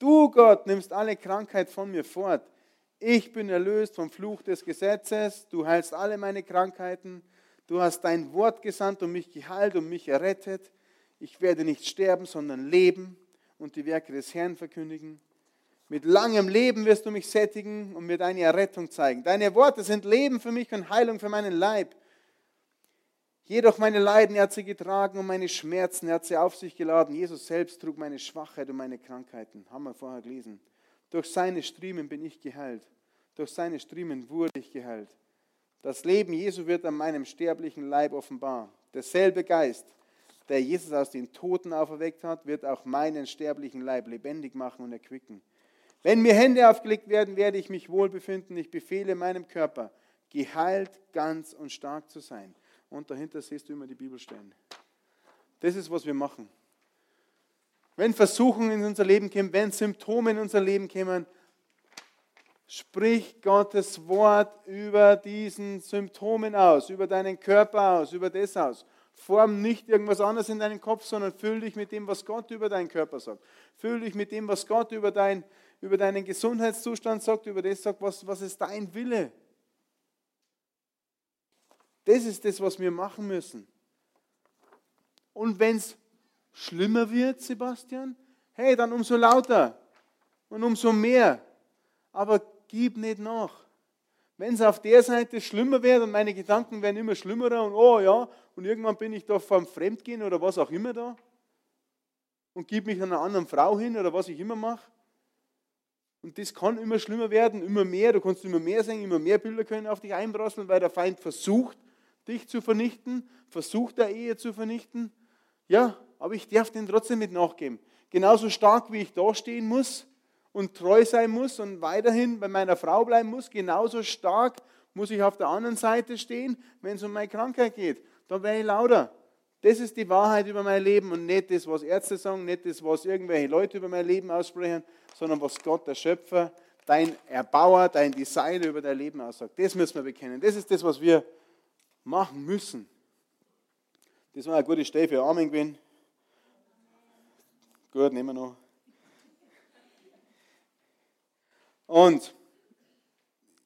Du, 0.00 0.30
Gott, 0.30 0.66
nimmst 0.66 0.94
alle 0.94 1.14
Krankheit 1.14 1.68
von 1.68 1.90
mir 1.90 2.04
fort. 2.04 2.50
Ich 2.98 3.34
bin 3.34 3.50
erlöst 3.50 3.96
vom 3.96 4.10
Fluch 4.10 4.40
des 4.40 4.64
Gesetzes. 4.64 5.46
Du 5.50 5.66
heilst 5.66 5.92
alle 5.92 6.16
meine 6.16 6.42
Krankheiten. 6.42 7.22
Du 7.66 7.82
hast 7.82 8.00
dein 8.00 8.32
Wort 8.32 8.62
gesandt 8.62 9.02
und 9.02 9.12
mich 9.12 9.30
geheilt 9.30 9.76
und 9.76 9.90
mich 9.90 10.08
errettet. 10.08 10.72
Ich 11.18 11.42
werde 11.42 11.66
nicht 11.66 11.84
sterben, 11.86 12.24
sondern 12.24 12.70
leben 12.70 13.18
und 13.58 13.76
die 13.76 13.84
Werke 13.84 14.14
des 14.14 14.32
Herrn 14.34 14.56
verkündigen. 14.56 15.20
Mit 15.90 16.06
langem 16.06 16.48
Leben 16.48 16.86
wirst 16.86 17.04
du 17.04 17.10
mich 17.10 17.28
sättigen 17.28 17.94
und 17.94 18.06
mir 18.06 18.16
deine 18.16 18.40
Errettung 18.40 18.90
zeigen. 18.90 19.22
Deine 19.22 19.54
Worte 19.54 19.84
sind 19.84 20.06
Leben 20.06 20.40
für 20.40 20.50
mich 20.50 20.72
und 20.72 20.88
Heilung 20.88 21.20
für 21.20 21.28
meinen 21.28 21.52
Leib. 21.52 21.94
Jedoch 23.50 23.78
meine 23.78 23.98
Leiden 23.98 24.36
er 24.36 24.44
hat 24.44 24.52
sie 24.52 24.62
getragen 24.62 25.18
und 25.18 25.26
meine 25.26 25.48
Schmerzen 25.48 26.06
er 26.06 26.14
hat 26.14 26.24
sie 26.24 26.36
auf 26.36 26.54
sich 26.54 26.76
geladen. 26.76 27.16
Jesus 27.16 27.48
selbst 27.48 27.80
trug 27.80 27.98
meine 27.98 28.20
Schwachheit 28.20 28.70
und 28.70 28.76
meine 28.76 28.96
Krankheiten. 28.96 29.66
Haben 29.70 29.82
wir 29.82 29.94
vorher 29.94 30.22
gelesen. 30.22 30.60
Durch 31.10 31.32
seine 31.32 31.60
Striemen 31.64 32.08
bin 32.08 32.24
ich 32.24 32.40
geheilt. 32.40 32.86
Durch 33.34 33.50
seine 33.50 33.80
Striemen 33.80 34.28
wurde 34.28 34.60
ich 34.60 34.70
geheilt. 34.70 35.08
Das 35.82 36.04
Leben 36.04 36.32
Jesu 36.32 36.68
wird 36.68 36.84
an 36.84 36.94
meinem 36.94 37.24
sterblichen 37.24 37.88
Leib 37.88 38.12
offenbar. 38.12 38.72
Derselbe 38.94 39.42
Geist, 39.42 39.96
der 40.48 40.62
Jesus 40.62 40.92
aus 40.92 41.10
den 41.10 41.32
Toten 41.32 41.72
auferweckt 41.72 42.22
hat, 42.22 42.46
wird 42.46 42.64
auch 42.64 42.84
meinen 42.84 43.26
sterblichen 43.26 43.80
Leib 43.80 44.06
lebendig 44.06 44.54
machen 44.54 44.84
und 44.84 44.92
erquicken. 44.92 45.42
Wenn 46.04 46.22
mir 46.22 46.34
Hände 46.34 46.70
aufgelegt 46.70 47.08
werden, 47.08 47.34
werde 47.34 47.58
ich 47.58 47.68
mich 47.68 47.88
wohl 47.88 48.10
befinden. 48.10 48.56
Ich 48.56 48.70
befehle 48.70 49.16
meinem 49.16 49.48
Körper, 49.48 49.90
geheilt, 50.28 50.92
ganz 51.12 51.52
und 51.52 51.72
stark 51.72 52.08
zu 52.12 52.20
sein. 52.20 52.54
Und 52.90 53.10
dahinter 53.10 53.40
siehst 53.40 53.68
du 53.68 53.72
immer 53.72 53.86
die 53.86 53.94
Bibelstellen. 53.94 54.54
Das 55.60 55.76
ist, 55.76 55.90
was 55.90 56.04
wir 56.04 56.14
machen. 56.14 56.48
Wenn 57.96 58.12
Versuchungen 58.14 58.72
in 58.72 58.84
unser 58.84 59.04
Leben 59.04 59.30
kommen, 59.30 59.52
wenn 59.52 59.72
Symptome 59.72 60.32
in 60.32 60.38
unser 60.38 60.60
Leben 60.60 60.88
kommen, 60.88 61.26
Sprich 62.72 63.42
Gottes 63.42 64.06
Wort 64.06 64.64
über 64.64 65.16
diesen 65.16 65.80
Symptomen 65.80 66.54
aus, 66.54 66.88
über 66.88 67.08
deinen 67.08 67.40
Körper 67.40 67.98
aus, 67.98 68.12
über 68.12 68.30
das 68.30 68.56
aus. 68.56 68.86
Form 69.12 69.60
nicht 69.60 69.88
irgendwas 69.88 70.20
anderes 70.20 70.48
in 70.50 70.60
deinen 70.60 70.80
Kopf, 70.80 71.04
sondern 71.04 71.32
füll 71.32 71.62
dich 71.62 71.74
mit 71.74 71.90
dem, 71.90 72.06
was 72.06 72.24
Gott 72.24 72.48
über 72.52 72.68
deinen 72.68 72.86
Körper 72.86 73.18
sagt. 73.18 73.42
Füll 73.74 73.98
dich 73.98 74.14
mit 74.14 74.30
dem, 74.30 74.46
was 74.46 74.68
Gott 74.68 74.92
über, 74.92 75.10
dein, 75.10 75.42
über 75.80 75.96
deinen 75.96 76.24
Gesundheitszustand 76.24 77.24
sagt, 77.24 77.46
über 77.46 77.60
das 77.60 77.82
sagt, 77.82 78.00
was, 78.00 78.24
was 78.24 78.40
ist 78.40 78.60
dein 78.60 78.94
Wille. 78.94 79.32
Das 82.04 82.24
ist 82.24 82.44
das, 82.44 82.60
was 82.60 82.78
wir 82.78 82.90
machen 82.90 83.26
müssen. 83.26 83.66
Und 85.32 85.58
wenn 85.58 85.76
es 85.76 85.96
schlimmer 86.52 87.10
wird, 87.10 87.40
Sebastian, 87.40 88.16
hey, 88.52 88.76
dann 88.76 88.92
umso 88.92 89.16
lauter 89.16 89.78
und 90.48 90.62
umso 90.62 90.92
mehr. 90.92 91.40
Aber 92.12 92.40
gib 92.68 92.96
nicht 92.96 93.18
nach. 93.18 93.64
Wenn 94.36 94.54
es 94.54 94.62
auf 94.62 94.80
der 94.80 95.02
Seite 95.02 95.40
schlimmer 95.40 95.82
wird 95.82 96.02
und 96.02 96.10
meine 96.10 96.32
Gedanken 96.32 96.80
werden 96.82 96.96
immer 96.96 97.14
schlimmer 97.14 97.62
und 97.62 97.74
oh 97.74 98.00
ja, 98.00 98.28
und 98.56 98.64
irgendwann 98.64 98.96
bin 98.96 99.12
ich 99.12 99.24
da 99.24 99.38
vom 99.38 99.66
Fremdgehen 99.66 100.22
oder 100.22 100.40
was 100.40 100.58
auch 100.58 100.70
immer 100.70 100.92
da 100.92 101.16
und 102.54 102.66
gib 102.66 102.86
mich 102.86 103.00
einer 103.02 103.20
anderen 103.20 103.46
Frau 103.46 103.78
hin 103.78 103.96
oder 103.96 104.12
was 104.12 104.28
ich 104.28 104.40
immer 104.40 104.56
mache. 104.56 104.90
Und 106.22 106.36
das 106.36 106.52
kann 106.52 106.76
immer 106.78 106.98
schlimmer 106.98 107.30
werden, 107.30 107.62
immer 107.62 107.84
mehr. 107.84 108.12
Du 108.12 108.20
kannst 108.20 108.44
immer 108.44 108.58
mehr 108.58 108.84
sehen, 108.84 109.02
immer 109.02 109.18
mehr 109.18 109.38
Bilder 109.38 109.64
können 109.64 109.86
auf 109.86 110.00
dich 110.00 110.12
einprasseln, 110.12 110.68
weil 110.68 110.80
der 110.80 110.90
Feind 110.90 111.18
versucht, 111.18 111.78
dich 112.30 112.48
zu 112.48 112.60
vernichten, 112.60 113.28
versucht 113.48 113.98
der 113.98 114.10
Ehe 114.10 114.36
zu 114.36 114.52
vernichten. 114.52 115.12
Ja, 115.68 115.96
aber 116.18 116.34
ich 116.34 116.48
darf 116.48 116.70
den 116.70 116.86
trotzdem 116.86 117.18
mit 117.18 117.32
nachgeben. 117.32 117.78
Genauso 118.10 118.48
stark 118.50 118.90
wie 118.90 119.02
ich 119.02 119.12
da 119.12 119.34
stehen 119.34 119.66
muss 119.66 120.06
und 120.52 120.74
treu 120.74 121.04
sein 121.04 121.30
muss 121.30 121.60
und 121.60 121.80
weiterhin 121.80 122.40
bei 122.40 122.48
meiner 122.48 122.76
Frau 122.76 123.04
bleiben 123.04 123.30
muss, 123.30 123.50
genauso 123.50 124.02
stark 124.02 124.56
muss 124.94 125.10
ich 125.10 125.22
auf 125.22 125.36
der 125.36 125.48
anderen 125.48 125.76
Seite 125.76 126.18
stehen, 126.18 126.56
wenn 126.80 126.96
es 126.96 127.02
um 127.02 127.12
meine 127.12 127.28
Krankheit 127.28 127.76
geht. 127.76 128.04
Da 128.26 128.42
werde 128.42 128.58
ich 128.60 128.64
lauter. 128.64 129.12
Das 129.62 129.78
ist 129.78 129.96
die 129.96 130.08
Wahrheit 130.08 130.46
über 130.46 130.62
mein 130.62 130.82
Leben 130.82 131.12
und 131.12 131.26
nicht 131.26 131.50
das, 131.50 131.66
was 131.66 131.82
Ärzte 131.82 132.16
sagen, 132.16 132.44
nicht 132.44 132.64
das, 132.64 132.82
was 132.82 133.04
irgendwelche 133.04 133.46
Leute 133.46 133.76
über 133.76 133.88
mein 133.88 134.06
Leben 134.06 134.30
aussprechen, 134.30 134.82
sondern 135.14 135.40
was 135.40 135.58
Gott, 135.62 135.86
der 135.86 135.94
Schöpfer, 135.94 136.50
dein 136.86 137.14
Erbauer, 137.28 137.88
dein 137.88 138.10
Designer 138.10 138.68
über 138.68 138.80
dein 138.80 138.96
Leben 138.96 139.20
aussagt. 139.20 139.52
Das 139.58 139.74
müssen 139.74 139.96
wir 139.96 140.02
bekennen. 140.02 140.40
Das 140.40 140.56
ist 140.56 140.70
das, 140.70 140.82
was 140.82 141.00
wir 141.00 141.24
machen 142.04 142.44
müssen. 142.44 142.88
Das 144.32 144.46
war 144.46 144.56
eine 144.56 144.64
gute 144.64 144.84
Stelle 144.84 145.08
für 145.08 145.22
Amen 145.22 145.48
gewesen. 145.48 145.78
Gut, 147.90 148.12
nehmen 148.12 148.28
wir 148.28 148.34
noch. 148.34 148.56
Und 151.86 152.34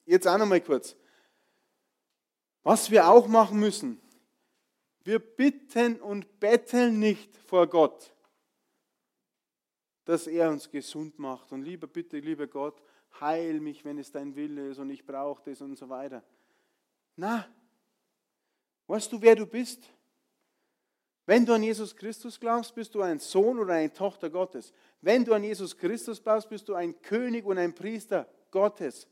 jetzt 0.05 0.27
auch 0.27 0.37
noch 0.37 0.47
mal 0.47 0.61
kurz. 0.61 0.95
Was 2.63 2.89
wir 2.89 3.07
auch 3.07 3.27
machen 3.27 3.59
müssen, 3.59 4.01
wir 5.03 5.19
bitten 5.19 6.01
und 6.01 6.39
betteln 6.39 6.99
nicht 6.99 7.37
vor 7.37 7.67
Gott, 7.67 8.11
dass 10.05 10.25
er 10.25 10.49
uns 10.49 10.71
gesund 10.71 11.19
macht. 11.19 11.51
Und 11.51 11.61
lieber 11.61 11.85
bitte, 11.85 12.17
lieber 12.17 12.47
Gott, 12.47 12.81
heil 13.19 13.59
mich, 13.59 13.85
wenn 13.85 13.99
es 13.99 14.11
dein 14.11 14.35
Wille 14.35 14.69
ist 14.69 14.79
und 14.79 14.89
ich 14.89 15.05
brauche 15.05 15.43
das 15.43 15.61
und 15.61 15.75
so 15.75 15.87
weiter. 15.89 16.23
Na, 17.15 17.47
weißt 18.87 19.11
du, 19.11 19.21
wer 19.21 19.35
du 19.35 19.45
bist? 19.45 19.83
Wenn 21.25 21.45
du 21.45 21.53
an 21.53 21.63
Jesus 21.63 21.95
Christus 21.95 22.39
glaubst, 22.39 22.75
bist 22.75 22.93
du 22.93 23.01
ein 23.01 23.19
Sohn 23.19 23.57
oder 23.59 23.73
eine 23.73 23.91
Tochter 23.91 24.29
Gottes. 24.29 24.71
Wenn 25.01 25.25
du 25.25 25.33
an 25.33 25.43
Jesus 25.43 25.75
Christus 25.75 26.21
glaubst, 26.21 26.49
bist 26.49 26.69
du 26.69 26.75
ein 26.75 27.01
König 27.01 27.45
und 27.45 27.57
ein 27.57 27.73
Priester 27.73 28.27
Gottes. 28.51 29.07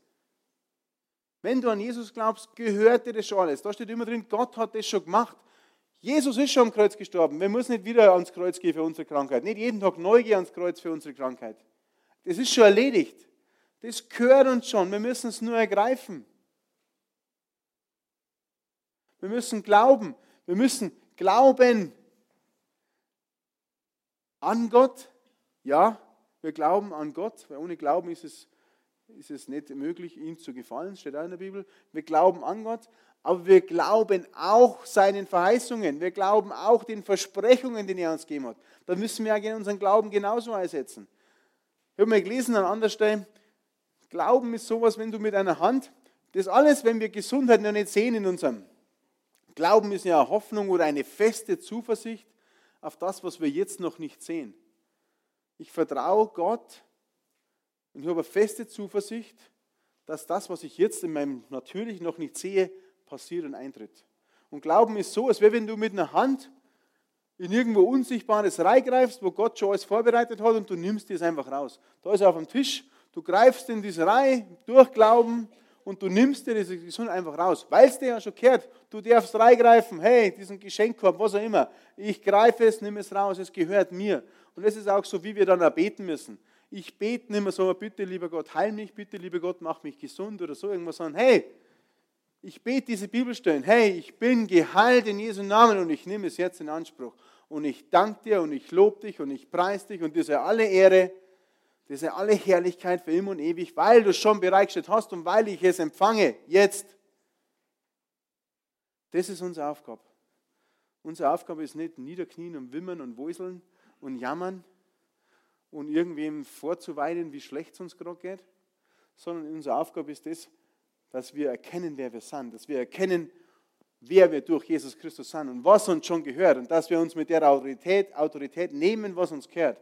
Wenn 1.42 1.60
du 1.60 1.68
an 1.68 1.80
Jesus 1.80 2.12
glaubst, 2.12 2.54
gehört 2.54 3.06
dir 3.06 3.12
das 3.12 3.26
schon 3.26 3.38
alles. 3.38 3.60
Da 3.60 3.72
steht 3.72 3.90
immer 3.90 4.06
drin, 4.06 4.24
Gott 4.28 4.56
hat 4.56 4.74
das 4.74 4.86
schon 4.86 5.04
gemacht. 5.04 5.36
Jesus 6.00 6.36
ist 6.36 6.52
schon 6.52 6.68
am 6.68 6.72
Kreuz 6.72 6.96
gestorben. 6.96 7.40
Wir 7.40 7.48
müssen 7.48 7.72
nicht 7.72 7.84
wieder 7.84 8.12
ans 8.12 8.32
Kreuz 8.32 8.60
gehen 8.60 8.74
für 8.74 8.82
unsere 8.82 9.06
Krankheit. 9.06 9.42
Nicht 9.42 9.58
jeden 9.58 9.80
Tag 9.80 9.98
neu 9.98 10.22
gehen 10.22 10.34
ans 10.34 10.52
Kreuz 10.52 10.80
für 10.80 10.92
unsere 10.92 11.14
Krankheit. 11.14 11.56
Das 12.24 12.38
ist 12.38 12.52
schon 12.52 12.64
erledigt. 12.64 13.26
Das 13.80 14.08
gehört 14.08 14.46
uns 14.46 14.68
schon. 14.68 14.90
Wir 14.90 15.00
müssen 15.00 15.28
es 15.28 15.42
nur 15.42 15.56
ergreifen. 15.56 16.24
Wir 19.24 19.30
müssen 19.30 19.62
glauben. 19.62 20.14
Wir 20.44 20.54
müssen 20.54 20.92
glauben 21.16 21.94
an 24.38 24.68
Gott. 24.68 25.08
Ja, 25.62 25.98
wir 26.42 26.52
glauben 26.52 26.92
an 26.92 27.14
Gott, 27.14 27.46
weil 27.48 27.56
ohne 27.56 27.78
Glauben 27.78 28.10
ist 28.10 28.24
es, 28.24 28.48
ist 29.16 29.30
es 29.30 29.48
nicht 29.48 29.70
möglich, 29.70 30.18
ihm 30.18 30.38
zu 30.38 30.52
gefallen, 30.52 30.94
steht 30.94 31.16
auch 31.16 31.24
in 31.24 31.30
der 31.30 31.38
Bibel. 31.38 31.64
Wir 31.92 32.02
glauben 32.02 32.44
an 32.44 32.64
Gott, 32.64 32.90
aber 33.22 33.46
wir 33.46 33.62
glauben 33.62 34.26
auch 34.34 34.84
seinen 34.84 35.26
Verheißungen. 35.26 36.02
Wir 36.02 36.10
glauben 36.10 36.52
auch 36.52 36.84
den 36.84 37.02
Versprechungen, 37.02 37.86
die 37.86 37.98
er 37.98 38.12
uns 38.12 38.26
gegeben 38.26 38.48
hat. 38.48 38.58
Da 38.84 38.94
müssen 38.94 39.24
wir 39.24 39.34
ja 39.34 39.56
unseren 39.56 39.78
Glauben 39.78 40.10
genauso 40.10 40.52
einsetzen. 40.52 41.08
Ich 41.94 42.00
habe 42.02 42.10
mal 42.10 42.22
gelesen 42.22 42.56
an 42.56 42.66
anderer 42.66 42.90
Stelle, 42.90 43.26
Glauben 44.10 44.52
ist 44.52 44.66
sowas, 44.66 44.98
wenn 44.98 45.10
du 45.10 45.18
mit 45.18 45.34
einer 45.34 45.60
Hand, 45.60 45.90
das 46.32 46.46
alles, 46.46 46.84
wenn 46.84 47.00
wir 47.00 47.08
Gesundheit 47.08 47.62
noch 47.62 47.72
nicht 47.72 47.88
sehen 47.88 48.16
in 48.16 48.26
unserem 48.26 48.66
Glauben 49.54 49.92
ist 49.92 50.04
ja 50.04 50.28
Hoffnung 50.28 50.68
oder 50.70 50.84
eine 50.84 51.04
feste 51.04 51.58
Zuversicht 51.58 52.26
auf 52.80 52.96
das, 52.96 53.22
was 53.22 53.40
wir 53.40 53.48
jetzt 53.48 53.80
noch 53.80 53.98
nicht 53.98 54.22
sehen. 54.22 54.54
Ich 55.58 55.70
vertraue 55.70 56.28
Gott 56.28 56.82
und 57.92 58.02
ich 58.02 58.08
habe 58.08 58.20
eine 58.20 58.24
feste 58.24 58.66
Zuversicht, 58.66 59.38
dass 60.06 60.26
das, 60.26 60.50
was 60.50 60.64
ich 60.64 60.76
jetzt 60.76 61.04
in 61.04 61.12
meinem 61.12 61.44
natürlich 61.48 62.00
noch 62.00 62.18
nicht 62.18 62.36
sehe, 62.36 62.70
passiert 63.06 63.44
und 63.44 63.54
eintritt. 63.54 64.04
Und 64.50 64.60
Glauben 64.60 64.96
ist 64.96 65.12
so, 65.12 65.28
als 65.28 65.40
wäre, 65.40 65.52
wenn 65.52 65.66
du 65.66 65.76
mit 65.76 65.92
einer 65.92 66.12
Hand 66.12 66.50
in 67.38 67.50
irgendwo 67.50 67.82
Unsichtbares 67.82 68.60
reingreifst, 68.60 69.22
wo 69.22 69.30
Gott 69.30 69.58
schon 69.58 69.70
alles 69.70 69.84
vorbereitet 69.84 70.40
hat 70.40 70.54
und 70.54 70.68
du 70.68 70.76
nimmst 70.76 71.10
es 71.10 71.22
einfach 71.22 71.50
raus. 71.50 71.80
Da 72.02 72.12
ist 72.12 72.20
er 72.20 72.28
auf 72.28 72.36
dem 72.36 72.46
Tisch, 72.46 72.84
du 73.12 73.22
greifst 73.22 73.68
in 73.68 73.82
diese 73.82 74.06
Reihe 74.06 74.46
durch 74.66 74.92
Glauben 74.92 75.48
und 75.84 76.02
du 76.02 76.08
nimmst 76.08 76.46
dir 76.46 76.54
diese 76.54 76.78
Gesundheit 76.78 77.18
einfach 77.18 77.36
raus, 77.36 77.66
weil 77.68 77.88
es 77.88 77.98
dir 77.98 78.08
ja 78.08 78.20
schon 78.20 78.34
gehört. 78.34 78.68
Du 78.88 79.00
darfst 79.00 79.34
reingreifen, 79.34 80.00
hey, 80.00 80.34
diesen 80.34 80.58
Geschenkkorb, 80.58 81.18
was 81.18 81.34
auch 81.34 81.42
immer. 81.42 81.70
Ich 81.96 82.22
greife 82.22 82.64
es, 82.64 82.80
nimm 82.80 82.96
es 82.96 83.14
raus, 83.14 83.38
es 83.38 83.52
gehört 83.52 83.92
mir. 83.92 84.22
Und 84.56 84.64
das 84.64 84.76
ist 84.76 84.88
auch 84.88 85.04
so, 85.04 85.22
wie 85.22 85.36
wir 85.36 85.44
dann 85.44 85.62
auch 85.62 85.70
beten 85.70 86.06
müssen. 86.06 86.38
Ich 86.70 86.98
bete 86.98 87.30
nicht 87.30 87.42
mehr 87.42 87.52
so, 87.52 87.72
bitte 87.74 88.04
lieber 88.04 88.28
Gott, 88.28 88.52
heil 88.54 88.72
mich, 88.72 88.92
bitte 88.92 89.18
lieber 89.18 89.38
Gott, 89.38 89.60
mach 89.60 89.82
mich 89.82 89.98
gesund 89.98 90.40
oder 90.40 90.54
so 90.54 90.70
irgendwas, 90.70 90.96
sondern 90.96 91.20
hey, 91.20 91.44
ich 92.40 92.62
bete 92.62 92.86
diese 92.86 93.06
Bibelstellen, 93.06 93.62
hey, 93.62 93.90
ich 93.90 94.18
bin 94.18 94.46
geheilt 94.46 95.06
in 95.06 95.18
Jesu 95.18 95.42
Namen 95.42 95.78
und 95.78 95.90
ich 95.90 96.06
nehme 96.06 96.26
es 96.26 96.36
jetzt 96.36 96.60
in 96.60 96.68
Anspruch. 96.68 97.14
Und 97.48 97.64
ich 97.64 97.88
danke 97.90 98.24
dir 98.24 98.42
und 98.42 98.52
ich 98.52 98.70
lobe 98.70 99.00
dich 99.00 99.20
und 99.20 99.30
ich 99.30 99.50
preise 99.50 99.88
dich 99.88 100.02
und 100.02 100.16
dir 100.16 100.24
sei 100.24 100.36
alle 100.36 100.66
Ehre, 100.66 101.12
dir 101.88 101.98
sei 101.98 102.10
alle 102.10 102.34
Herrlichkeit 102.34 103.02
für 103.02 103.12
immer 103.12 103.32
und 103.32 103.38
ewig, 103.38 103.76
weil 103.76 104.02
du 104.02 104.10
es 104.10 104.16
schon 104.16 104.40
bereitgestellt 104.40 104.88
hast 104.88 105.12
und 105.12 105.24
weil 105.24 105.48
ich 105.48 105.62
es 105.62 105.78
empfange, 105.78 106.36
jetzt. 106.46 106.96
Das 109.10 109.28
ist 109.28 109.42
unsere 109.42 109.68
Aufgabe. 109.68 110.02
Unsere 111.02 111.30
Aufgabe 111.30 111.62
ist 111.62 111.74
nicht 111.74 111.98
niederknien 111.98 112.56
und 112.56 112.72
wimmern 112.72 113.00
und 113.00 113.16
wuseln 113.16 113.62
und 114.00 114.18
jammern 114.18 114.64
und 115.70 115.88
irgendwem 115.88 116.44
vorzuweinen, 116.44 117.32
wie 117.32 117.40
schlecht 117.40 117.74
es 117.74 117.80
uns 117.80 117.96
gerade 117.96 118.18
geht, 118.20 118.44
sondern 119.16 119.52
unsere 119.52 119.76
Aufgabe 119.76 120.10
ist 120.12 120.24
das, 120.26 120.48
dass 121.10 121.34
wir 121.34 121.50
erkennen, 121.50 121.96
wer 121.96 122.12
wir 122.12 122.20
sind, 122.20 122.54
dass 122.54 122.66
wir 122.66 122.78
erkennen, 122.78 123.30
wer 124.00 124.30
wir 124.32 124.40
durch 124.40 124.64
Jesus 124.64 124.96
Christus 124.96 125.30
sind 125.30 125.48
und 125.48 125.64
was 125.64 125.88
uns 125.88 126.06
schon 126.06 126.22
gehört 126.22 126.58
und 126.58 126.70
dass 126.70 126.90
wir 126.90 126.98
uns 126.98 127.14
mit 127.14 127.28
der 127.30 127.48
Autorität, 127.48 128.14
Autorität 128.14 128.72
nehmen, 128.72 129.14
was 129.14 129.30
uns 129.30 129.48
gehört. 129.48 129.80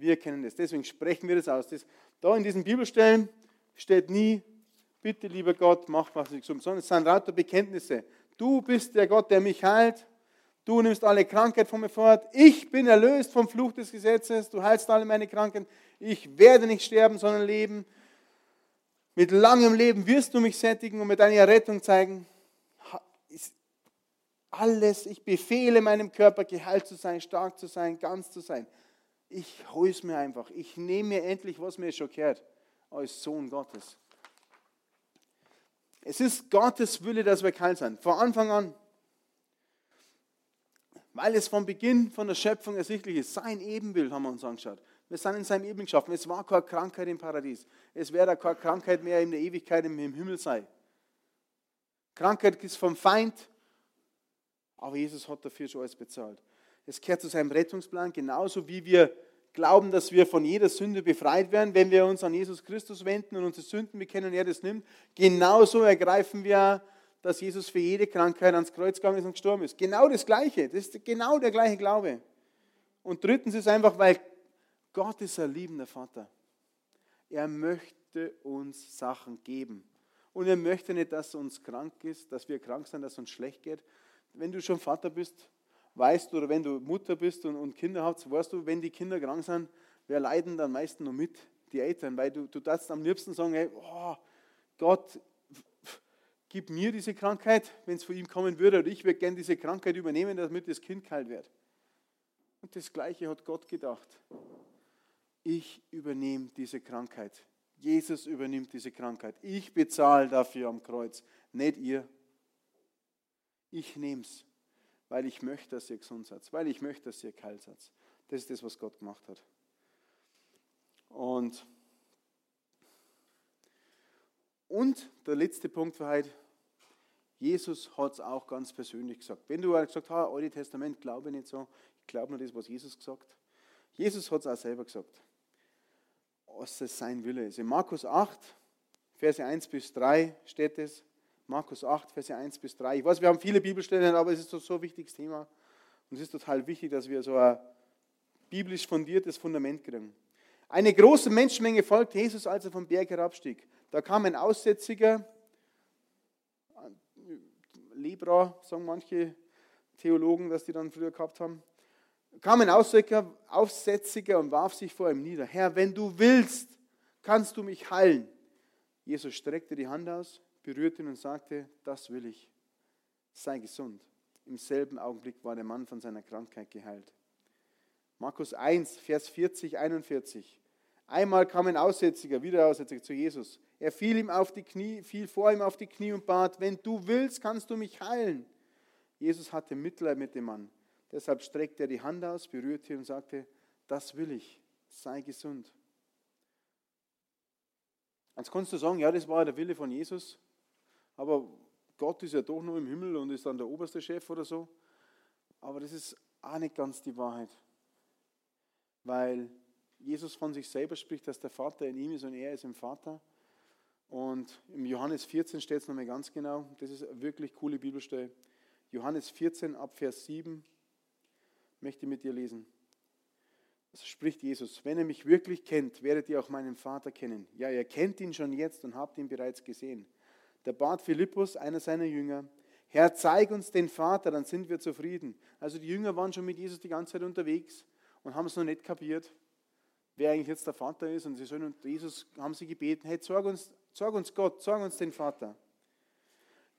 Wir 0.00 0.16
kennen 0.16 0.42
das. 0.42 0.54
Deswegen 0.54 0.82
sprechen 0.82 1.28
wir 1.28 1.36
das 1.36 1.46
aus. 1.46 1.66
Das, 1.66 1.84
da 2.20 2.34
in 2.34 2.42
diesen 2.42 2.64
Bibelstellen 2.64 3.28
steht 3.74 4.08
nie, 4.08 4.42
bitte 5.02 5.26
lieber 5.26 5.52
Gott, 5.52 5.88
mach 5.88 6.14
was 6.14 6.32
ich 6.32 6.44
sondern 6.44 6.78
es 6.78 6.88
sind 6.88 7.04
lauter 7.04 7.32
Bekenntnisse. 7.32 8.04
Du 8.38 8.62
bist 8.62 8.94
der 8.94 9.06
Gott, 9.06 9.30
der 9.30 9.40
mich 9.40 9.62
heilt. 9.62 10.06
Du 10.64 10.80
nimmst 10.80 11.04
alle 11.04 11.24
Krankheit 11.26 11.68
von 11.68 11.82
mir 11.82 11.90
fort. 11.90 12.26
Ich 12.32 12.70
bin 12.70 12.86
erlöst 12.86 13.32
vom 13.32 13.46
Fluch 13.46 13.72
des 13.72 13.92
Gesetzes. 13.92 14.48
Du 14.48 14.62
heilst 14.62 14.88
alle 14.88 15.04
meine 15.04 15.26
Kranken. 15.26 15.66
Ich 15.98 16.38
werde 16.38 16.66
nicht 16.66 16.84
sterben, 16.84 17.18
sondern 17.18 17.46
leben. 17.46 17.84
Mit 19.14 19.32
langem 19.32 19.74
Leben 19.74 20.06
wirst 20.06 20.32
du 20.32 20.40
mich 20.40 20.56
sättigen 20.56 21.00
und 21.00 21.08
mit 21.08 21.20
deiner 21.20 21.46
Rettung 21.46 21.82
zeigen. 21.82 22.26
Alles, 24.50 25.04
ich 25.04 25.22
befehle 25.22 25.82
meinem 25.82 26.10
Körper, 26.10 26.44
geheilt 26.44 26.86
zu 26.86 26.94
sein, 26.94 27.20
stark 27.20 27.58
zu 27.58 27.66
sein, 27.66 27.98
ganz 27.98 28.30
zu 28.30 28.40
sein. 28.40 28.66
Ich 29.30 29.64
hole 29.72 29.90
es 29.90 30.02
mir 30.02 30.18
einfach. 30.18 30.50
Ich 30.50 30.76
nehme 30.76 31.10
mir 31.10 31.22
endlich, 31.22 31.60
was 31.60 31.78
mir 31.78 31.92
schon 31.92 32.10
gehört, 32.10 32.42
als 32.90 33.22
Sohn 33.22 33.48
Gottes. 33.48 33.96
Es 36.02 36.20
ist 36.20 36.50
Gottes 36.50 37.02
Wille, 37.04 37.22
dass 37.22 37.42
wir 37.42 37.52
kalt 37.52 37.78
sind. 37.78 38.00
Von 38.02 38.14
Anfang 38.14 38.50
an. 38.50 38.74
Weil 41.12 41.36
es 41.36 41.46
vom 41.46 41.64
Beginn 41.64 42.10
von 42.10 42.26
der 42.26 42.34
Schöpfung 42.34 42.76
ersichtlich 42.76 43.16
ist. 43.16 43.32
Sein 43.32 43.60
Ebenbild 43.60 44.10
haben 44.10 44.24
wir 44.24 44.30
uns 44.30 44.42
angeschaut. 44.42 44.80
Wir 45.08 45.18
sind 45.18 45.36
in 45.36 45.44
seinem 45.44 45.64
Ebenbild 45.64 45.86
geschaffen. 45.86 46.12
Es 46.12 46.28
war 46.28 46.44
keine 46.44 46.62
Krankheit 46.62 47.06
im 47.06 47.18
Paradies. 47.18 47.66
Es 47.94 48.12
wäre 48.12 48.36
keine 48.36 48.56
Krankheit 48.56 49.02
mehr 49.02 49.20
in 49.20 49.30
der 49.30 49.40
Ewigkeit 49.40 49.84
im 49.84 49.96
Himmel 49.96 50.38
sei. 50.38 50.66
Krankheit 52.16 52.62
ist 52.64 52.76
vom 52.76 52.96
Feind 52.96 53.48
Aber 54.76 54.96
Jesus 54.96 55.28
hat 55.28 55.44
dafür 55.44 55.68
schon 55.68 55.82
alles 55.82 55.94
bezahlt. 55.94 56.42
Es 56.90 57.00
gehört 57.00 57.20
zu 57.20 57.28
seinem 57.28 57.52
Rettungsplan, 57.52 58.12
genauso 58.12 58.66
wie 58.66 58.84
wir 58.84 59.14
glauben, 59.52 59.92
dass 59.92 60.10
wir 60.10 60.26
von 60.26 60.44
jeder 60.44 60.68
Sünde 60.68 61.04
befreit 61.04 61.52
werden, 61.52 61.72
wenn 61.72 61.88
wir 61.88 62.04
uns 62.04 62.24
an 62.24 62.34
Jesus 62.34 62.64
Christus 62.64 63.04
wenden 63.04 63.36
und 63.36 63.44
unsere 63.44 63.64
Sünden 63.64 64.00
bekennen 64.00 64.30
und 64.30 64.34
er 64.34 64.42
das 64.42 64.60
nimmt. 64.64 64.84
Genauso 65.14 65.82
ergreifen 65.82 66.42
wir, 66.42 66.82
dass 67.22 67.40
Jesus 67.40 67.68
für 67.68 67.78
jede 67.78 68.08
Krankheit 68.08 68.54
ans 68.54 68.72
Kreuz 68.72 68.96
gegangen 68.96 69.18
ist 69.18 69.24
und 69.24 69.34
gestorben 69.34 69.62
ist. 69.62 69.78
Genau 69.78 70.08
das 70.08 70.26
Gleiche. 70.26 70.68
Das 70.68 70.88
ist 70.88 71.04
genau 71.04 71.38
der 71.38 71.52
gleiche 71.52 71.76
Glaube. 71.76 72.20
Und 73.04 73.22
drittens 73.22 73.54
ist 73.54 73.68
einfach, 73.68 73.96
weil 73.96 74.18
Gott 74.92 75.20
ist 75.20 75.38
ein 75.38 75.54
liebender 75.54 75.86
Vater. 75.86 76.28
Er 77.28 77.46
möchte 77.46 78.34
uns 78.42 78.98
Sachen 78.98 79.40
geben. 79.44 79.84
Und 80.32 80.48
er 80.48 80.56
möchte 80.56 80.92
nicht, 80.92 81.12
dass 81.12 81.36
uns 81.36 81.62
krank 81.62 82.02
ist, 82.02 82.32
dass 82.32 82.48
wir 82.48 82.58
krank 82.58 82.88
sind, 82.88 83.02
dass 83.02 83.16
uns 83.16 83.30
schlecht 83.30 83.62
geht. 83.62 83.80
Wenn 84.32 84.50
du 84.50 84.60
schon 84.60 84.80
Vater 84.80 85.08
bist, 85.08 85.48
weißt 85.94 86.32
du, 86.32 86.38
oder 86.38 86.48
wenn 86.48 86.62
du 86.62 86.80
Mutter 86.80 87.16
bist 87.16 87.44
und, 87.44 87.56
und 87.56 87.74
Kinder 87.74 88.04
hast, 88.04 88.30
weißt 88.30 88.52
du, 88.52 88.64
wenn 88.66 88.80
die 88.80 88.90
Kinder 88.90 89.20
krank 89.20 89.44
sind, 89.44 89.68
wer 90.06 90.20
leiden 90.20 90.56
dann 90.56 90.72
meistens 90.72 91.04
noch 91.04 91.12
mit? 91.12 91.38
Die 91.72 91.80
Eltern, 91.80 92.16
weil 92.16 92.30
du, 92.30 92.46
du 92.46 92.60
darfst 92.60 92.90
am 92.90 93.02
liebsten 93.02 93.32
sagen, 93.32 93.52
hey, 93.54 93.70
oh, 93.74 94.16
Gott, 94.76 95.20
gib 96.48 96.68
mir 96.70 96.90
diese 96.90 97.14
Krankheit, 97.14 97.70
wenn 97.86 97.96
es 97.96 98.04
von 98.04 98.16
ihm 98.16 98.26
kommen 98.26 98.58
würde, 98.58 98.80
oder 98.80 98.88
ich 98.88 99.04
würde 99.04 99.18
gerne 99.18 99.36
diese 99.36 99.56
Krankheit 99.56 99.96
übernehmen, 99.96 100.36
damit 100.36 100.66
das 100.68 100.80
Kind 100.80 101.04
kalt 101.04 101.28
wird. 101.28 101.50
Und 102.60 102.74
das 102.76 102.92
Gleiche 102.92 103.28
hat 103.28 103.44
Gott 103.44 103.68
gedacht. 103.68 104.20
Ich 105.42 105.82
übernehme 105.90 106.50
diese 106.56 106.80
Krankheit. 106.80 107.44
Jesus 107.78 108.26
übernimmt 108.26 108.72
diese 108.72 108.90
Krankheit. 108.90 109.36
Ich 109.40 109.72
bezahle 109.72 110.28
dafür 110.28 110.68
am 110.68 110.82
Kreuz, 110.82 111.24
nicht 111.52 111.78
ihr. 111.78 112.06
Ich 113.70 113.96
nehme 113.96 114.22
es 114.22 114.44
weil 115.10 115.26
ich 115.26 115.42
möchte, 115.42 115.70
dass 115.70 115.90
ihr 115.90 115.98
gesund 115.98 116.28
seid, 116.28 116.50
weil 116.52 116.68
ich 116.68 116.80
möchte, 116.80 117.06
dass 117.06 117.22
ihr 117.22 117.32
kalt 117.32 117.60
seid. 117.60 117.92
Das 118.28 118.40
ist 118.40 118.48
das, 118.48 118.62
was 118.62 118.78
Gott 118.78 118.98
gemacht 119.00 119.28
hat. 119.28 119.42
Und, 121.08 121.66
und 124.68 125.10
der 125.26 125.34
letzte 125.34 125.68
Punkt 125.68 125.96
für 125.96 126.06
heute, 126.06 126.30
Jesus 127.40 127.96
hat 127.96 128.12
es 128.12 128.20
auch 128.20 128.46
ganz 128.46 128.72
persönlich 128.72 129.18
gesagt. 129.18 129.42
Wenn 129.48 129.60
du 129.60 129.72
gesagt 129.72 129.96
hast, 129.96 130.10
ah, 130.10 130.32
Alte 130.32 130.50
Testament, 130.50 131.00
glaube 131.00 131.30
ich 131.30 131.34
nicht 131.34 131.48
so, 131.48 131.66
ich 132.02 132.06
glaube 132.06 132.30
nur 132.30 132.38
das, 132.38 132.54
was 132.54 132.68
Jesus 132.68 132.96
gesagt 132.96 133.24
hat. 133.24 133.36
Jesus 133.94 134.30
hat 134.30 134.42
es 134.42 134.46
auch 134.46 134.56
selber 134.56 134.84
gesagt, 134.84 135.22
was 136.46 136.80
es 136.80 136.96
sein 136.96 137.24
Wille 137.24 137.46
ist. 137.46 137.58
In 137.58 137.66
Markus 137.66 138.04
8, 138.04 138.38
Verse 139.14 139.44
1 139.44 139.66
bis 139.66 139.92
3 139.92 140.36
steht 140.44 140.78
es, 140.78 141.04
Markus 141.50 141.82
8, 141.82 142.12
Verse 142.12 142.34
1 142.34 142.60
bis 142.60 142.76
3. 142.76 142.98
Ich 142.98 143.04
weiß, 143.04 143.20
wir 143.20 143.26
haben 143.26 143.40
viele 143.40 143.60
Bibelstellen, 143.60 144.14
aber 144.14 144.32
es 144.32 144.38
ist 144.38 144.50
so 144.50 144.74
ein 144.74 144.82
wichtiges 144.82 145.14
Thema. 145.14 145.48
Und 146.08 146.16
es 146.16 146.20
ist 146.20 146.30
total 146.30 146.64
wichtig, 146.64 146.92
dass 146.92 147.08
wir 147.08 147.24
so 147.24 147.36
ein 147.36 147.58
biblisch 148.48 148.86
fundiertes 148.86 149.36
Fundament 149.36 149.82
kriegen. 149.82 150.14
Eine 150.68 150.94
große 150.94 151.28
Menschenmenge 151.28 151.82
folgte 151.82 152.18
Jesus, 152.18 152.46
als 152.46 152.64
er 152.66 152.70
vom 152.70 152.86
Berg 152.86 153.10
herabstieg. 153.10 153.68
Da 153.90 154.00
kam 154.00 154.26
ein 154.26 154.36
Aussätziger, 154.36 155.28
Libra, 157.94 158.56
sagen 158.62 158.84
manche 158.84 159.34
Theologen, 159.98 160.48
dass 160.50 160.64
die 160.64 160.72
dann 160.72 160.92
früher 160.92 161.10
gehabt 161.10 161.40
haben, 161.40 161.62
kam 162.40 162.60
ein 162.60 162.70
Aussätziger 162.70 164.38
und 164.38 164.52
warf 164.52 164.74
sich 164.74 164.94
vor 164.94 165.10
ihm 165.10 165.22
nieder. 165.22 165.46
Herr, 165.46 165.74
wenn 165.74 165.92
du 165.92 166.16
willst, 166.16 166.78
kannst 167.22 167.56
du 167.56 167.64
mich 167.64 167.90
heilen. 167.90 168.28
Jesus 169.04 169.34
streckte 169.34 169.74
die 169.74 169.88
Hand 169.88 170.08
aus, 170.08 170.40
berührte 170.74 171.02
ihn 171.02 171.08
und 171.08 171.16
sagte, 171.16 171.68
das 171.82 172.10
will 172.10 172.26
ich, 172.26 172.48
sei 173.32 173.58
gesund. 173.58 174.04
Im 174.46 174.56
selben 174.56 175.00
Augenblick 175.00 175.42
war 175.42 175.56
der 175.56 175.64
Mann 175.64 175.84
von 175.84 176.00
seiner 176.00 176.22
Krankheit 176.22 176.70
geheilt. 176.70 177.12
Markus 178.20 178.54
1, 178.54 178.98
Vers 178.98 179.28
40, 179.28 179.78
41. 179.78 180.60
Einmal 181.08 181.46
kam 181.46 181.66
ein 181.66 181.76
Aussätziger, 181.76 182.40
wieder 182.42 182.66
Aussätziger 182.66 183.02
zu 183.02 183.12
Jesus. 183.12 183.58
Er 183.80 183.90
fiel 183.90 184.16
ihm 184.16 184.30
auf 184.30 184.52
die 184.52 184.62
Knie, 184.62 185.02
fiel 185.02 185.26
vor 185.26 185.50
ihm 185.50 185.60
auf 185.60 185.76
die 185.76 185.88
Knie 185.88 186.12
und 186.12 186.24
bat, 186.24 186.60
wenn 186.60 186.78
du 186.82 187.04
willst, 187.04 187.40
kannst 187.40 187.68
du 187.70 187.76
mich 187.76 188.00
heilen. 188.00 188.46
Jesus 189.18 189.52
hatte 189.52 189.74
Mitleid 189.74 190.18
mit 190.18 190.36
dem 190.36 190.44
Mann. 190.44 190.70
Deshalb 191.10 191.42
streckte 191.42 191.84
er 191.84 191.88
die 191.88 192.00
Hand 192.00 192.24
aus, 192.24 192.46
berührte 192.46 192.92
ihn 192.92 193.00
und 193.00 193.06
sagte, 193.06 193.44
das 193.88 194.16
will 194.16 194.30
ich, 194.30 194.60
sei 194.86 195.20
gesund. 195.20 195.72
Jetzt 198.36 198.52
kannst 198.52 198.72
du 198.72 198.76
sagen, 198.76 199.00
ja, 199.00 199.10
das 199.10 199.26
war 199.26 199.44
der 199.44 199.56
Wille 199.56 199.74
von 199.74 199.90
Jesus 199.90 200.38
aber 201.20 201.46
Gott 201.98 202.22
ist 202.22 202.32
ja 202.32 202.40
doch 202.40 202.62
nur 202.62 202.78
im 202.78 202.86
Himmel 202.86 203.14
und 203.14 203.28
ist 203.28 203.44
dann 203.44 203.58
der 203.58 203.68
oberste 203.68 204.00
Chef 204.00 204.30
oder 204.30 204.42
so. 204.42 204.66
Aber 205.60 205.78
das 205.78 205.92
ist 205.92 206.16
auch 206.40 206.56
nicht 206.56 206.74
ganz 206.74 207.02
die 207.02 207.14
Wahrheit. 207.14 207.50
Weil 209.04 209.50
Jesus 209.98 210.34
von 210.34 210.54
sich 210.54 210.66
selber 210.66 210.96
spricht, 210.96 211.28
dass 211.28 211.38
der 211.38 211.50
Vater 211.50 211.86
in 211.86 211.98
ihm 211.98 212.12
ist 212.12 212.24
und 212.24 212.32
er 212.32 212.54
ist 212.54 212.64
im 212.64 212.72
Vater. 212.72 213.20
Und 214.08 214.62
im 214.72 214.86
Johannes 214.86 215.26
14 215.26 215.60
steht 215.60 215.82
es 215.82 215.88
nochmal 215.88 216.06
ganz 216.06 216.32
genau. 216.32 216.66
Das 216.78 216.88
ist 216.88 217.06
eine 217.06 217.20
wirklich 217.20 217.54
coole 217.54 217.78
Bibelstelle. 217.78 218.30
Johannes 218.90 219.28
14 219.28 219.76
ab 219.76 219.98
Vers 219.98 220.24
7 220.24 220.64
möchte 221.82 222.06
ich 222.06 222.08
mit 222.08 222.24
dir 222.24 222.32
lesen. 222.32 222.64
Das 223.92 224.06
spricht 224.06 224.42
Jesus. 224.42 224.82
Wenn 224.86 224.96
ihr 224.96 225.04
mich 225.04 225.26
wirklich 225.26 225.66
kennt, 225.66 226.02
werdet 226.02 226.30
ihr 226.30 226.40
auch 226.40 226.48
meinen 226.48 226.76
Vater 226.76 227.12
kennen. 227.12 227.46
Ja, 227.58 227.70
ihr 227.70 227.84
kennt 227.84 228.22
ihn 228.22 228.32
schon 228.32 228.54
jetzt 228.54 228.86
und 228.86 228.94
habt 228.94 229.18
ihn 229.18 229.28
bereits 229.28 229.62
gesehen. 229.62 230.06
Der 230.64 230.72
bat 230.72 231.00
Philippus, 231.00 231.56
einer 231.56 231.80
seiner 231.80 232.04
Jünger, 232.04 232.44
Herr, 232.92 233.14
zeig 233.14 233.52
uns 233.52 233.70
den 233.70 233.88
Vater, 233.88 234.32
dann 234.32 234.44
sind 234.44 234.68
wir 234.68 234.80
zufrieden. 234.80 235.36
Also 235.60 235.78
die 235.78 235.86
Jünger 235.86 236.16
waren 236.16 236.32
schon 236.32 236.44
mit 236.44 236.58
Jesus 236.58 236.80
die 236.80 236.88
ganze 236.88 237.12
Zeit 237.12 237.22
unterwegs 237.22 237.84
und 238.24 238.34
haben 238.34 238.46
es 238.46 238.56
noch 238.56 238.64
nicht 238.64 238.82
kapiert, 238.82 239.32
wer 240.16 240.32
eigentlich 240.32 240.48
jetzt 240.48 240.66
der 240.66 240.74
Vater 240.74 241.08
ist. 241.08 241.24
Und 241.24 241.36
sie 241.36 241.46
sollen 241.46 241.62
und 241.62 241.84
Jesus 241.84 242.26
haben 242.36 242.52
sie 242.52 242.66
gebeten, 242.66 243.06
hey, 243.06 243.20
zeig 243.20 243.44
uns, 243.44 243.70
zeig 243.92 244.12
uns 244.12 244.34
Gott, 244.34 244.60
zeig 244.60 244.82
uns 244.82 244.96
den 244.96 245.12
Vater. 245.12 245.54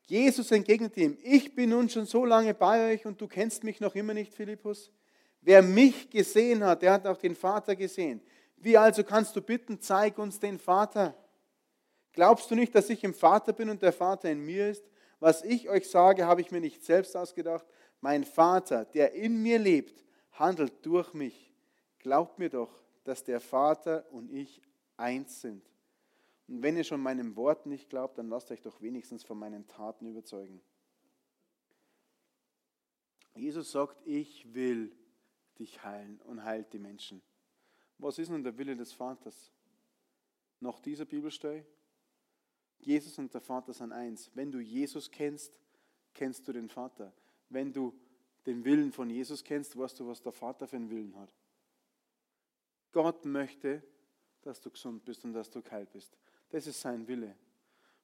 Jesus 0.05 0.51
entgegnete 0.51 0.99
ihm, 0.99 1.17
ich 1.23 1.55
bin 1.55 1.69
nun 1.69 1.87
schon 1.87 2.05
so 2.05 2.25
lange 2.25 2.53
bei 2.53 2.93
euch 2.93 3.05
und 3.05 3.21
du 3.21 3.27
kennst 3.29 3.63
mich 3.63 3.79
noch 3.79 3.95
immer 3.95 4.13
nicht, 4.13 4.33
Philippus. 4.33 4.91
Wer 5.39 5.61
mich 5.61 6.09
gesehen 6.09 6.61
hat, 6.65 6.81
der 6.81 6.91
hat 6.91 7.07
auch 7.07 7.17
den 7.17 7.35
Vater 7.35 7.77
gesehen. 7.77 8.21
Wie 8.57 8.77
also 8.77 9.05
kannst 9.05 9.33
du 9.37 9.41
bitten, 9.41 9.79
zeig 9.79 10.17
uns 10.17 10.39
den 10.39 10.59
Vater? 10.59 11.15
Glaubst 12.13 12.51
du 12.51 12.55
nicht, 12.55 12.75
dass 12.75 12.89
ich 12.89 13.03
im 13.03 13.13
Vater 13.13 13.53
bin 13.53 13.69
und 13.69 13.81
der 13.81 13.93
Vater 13.93 14.29
in 14.29 14.41
mir 14.41 14.69
ist? 14.69 14.83
Was 15.19 15.43
ich 15.43 15.69
euch 15.69 15.89
sage, 15.89 16.25
habe 16.25 16.41
ich 16.41 16.51
mir 16.51 16.59
nicht 16.59 16.83
selbst 16.83 17.15
ausgedacht. 17.15 17.65
Mein 18.01 18.23
Vater, 18.23 18.85
der 18.85 19.13
in 19.13 19.41
mir 19.41 19.59
lebt, 19.59 20.03
handelt 20.33 20.85
durch 20.85 21.13
mich. 21.13 21.53
Glaubt 21.99 22.39
mir 22.39 22.49
doch, 22.49 22.81
dass 23.03 23.23
der 23.23 23.39
Vater 23.39 24.05
und 24.11 24.31
ich 24.31 24.61
eins 24.97 25.41
sind. 25.41 25.63
Und 26.47 26.63
wenn 26.63 26.75
ihr 26.75 26.83
schon 26.83 27.01
meinem 27.01 27.35
Wort 27.35 27.65
nicht 27.65 27.89
glaubt, 27.89 28.17
dann 28.17 28.27
lasst 28.27 28.51
euch 28.51 28.61
doch 28.61 28.81
wenigstens 28.81 29.23
von 29.23 29.37
meinen 29.37 29.67
Taten 29.67 30.05
überzeugen. 30.05 30.61
Jesus 33.35 33.71
sagt, 33.71 34.01
ich 34.05 34.53
will 34.53 34.91
dich 35.57 35.83
heilen 35.83 36.19
und 36.25 36.43
heilt 36.43 36.73
die 36.73 36.79
Menschen. 36.79 37.21
Was 37.97 38.17
ist 38.17 38.29
nun 38.29 38.43
der 38.43 38.57
Wille 38.57 38.75
des 38.75 38.91
Vaters? 38.91 39.51
Nach 40.59 40.79
dieser 40.79 41.05
Bibelstelle 41.05 41.65
Jesus 42.85 43.17
und 43.17 43.33
der 43.33 43.41
Vater 43.41 43.73
sind 43.73 43.91
eins. 43.91 44.31
Wenn 44.33 44.51
du 44.51 44.59
Jesus 44.59 45.09
kennst, 45.09 45.59
kennst 46.13 46.47
du 46.47 46.53
den 46.53 46.69
Vater. 46.69 47.13
Wenn 47.49 47.71
du 47.71 47.93
den 48.45 48.63
Willen 48.63 48.91
von 48.91 49.09
Jesus 49.09 49.43
kennst, 49.43 49.77
weißt 49.77 49.99
du, 49.99 50.07
was 50.07 50.21
der 50.21 50.31
Vater 50.31 50.67
für 50.67 50.77
einen 50.77 50.89
Willen 50.89 51.15
hat. 51.15 51.31
Gott 52.91 53.25
möchte, 53.25 53.83
dass 54.41 54.59
du 54.59 54.69
gesund 54.69 55.05
bist 55.05 55.23
und 55.23 55.33
dass 55.33 55.49
du 55.49 55.61
kalt 55.61 55.91
bist. 55.91 56.17
Das 56.49 56.67
ist 56.67 56.81
sein 56.81 57.07
Wille. 57.07 57.35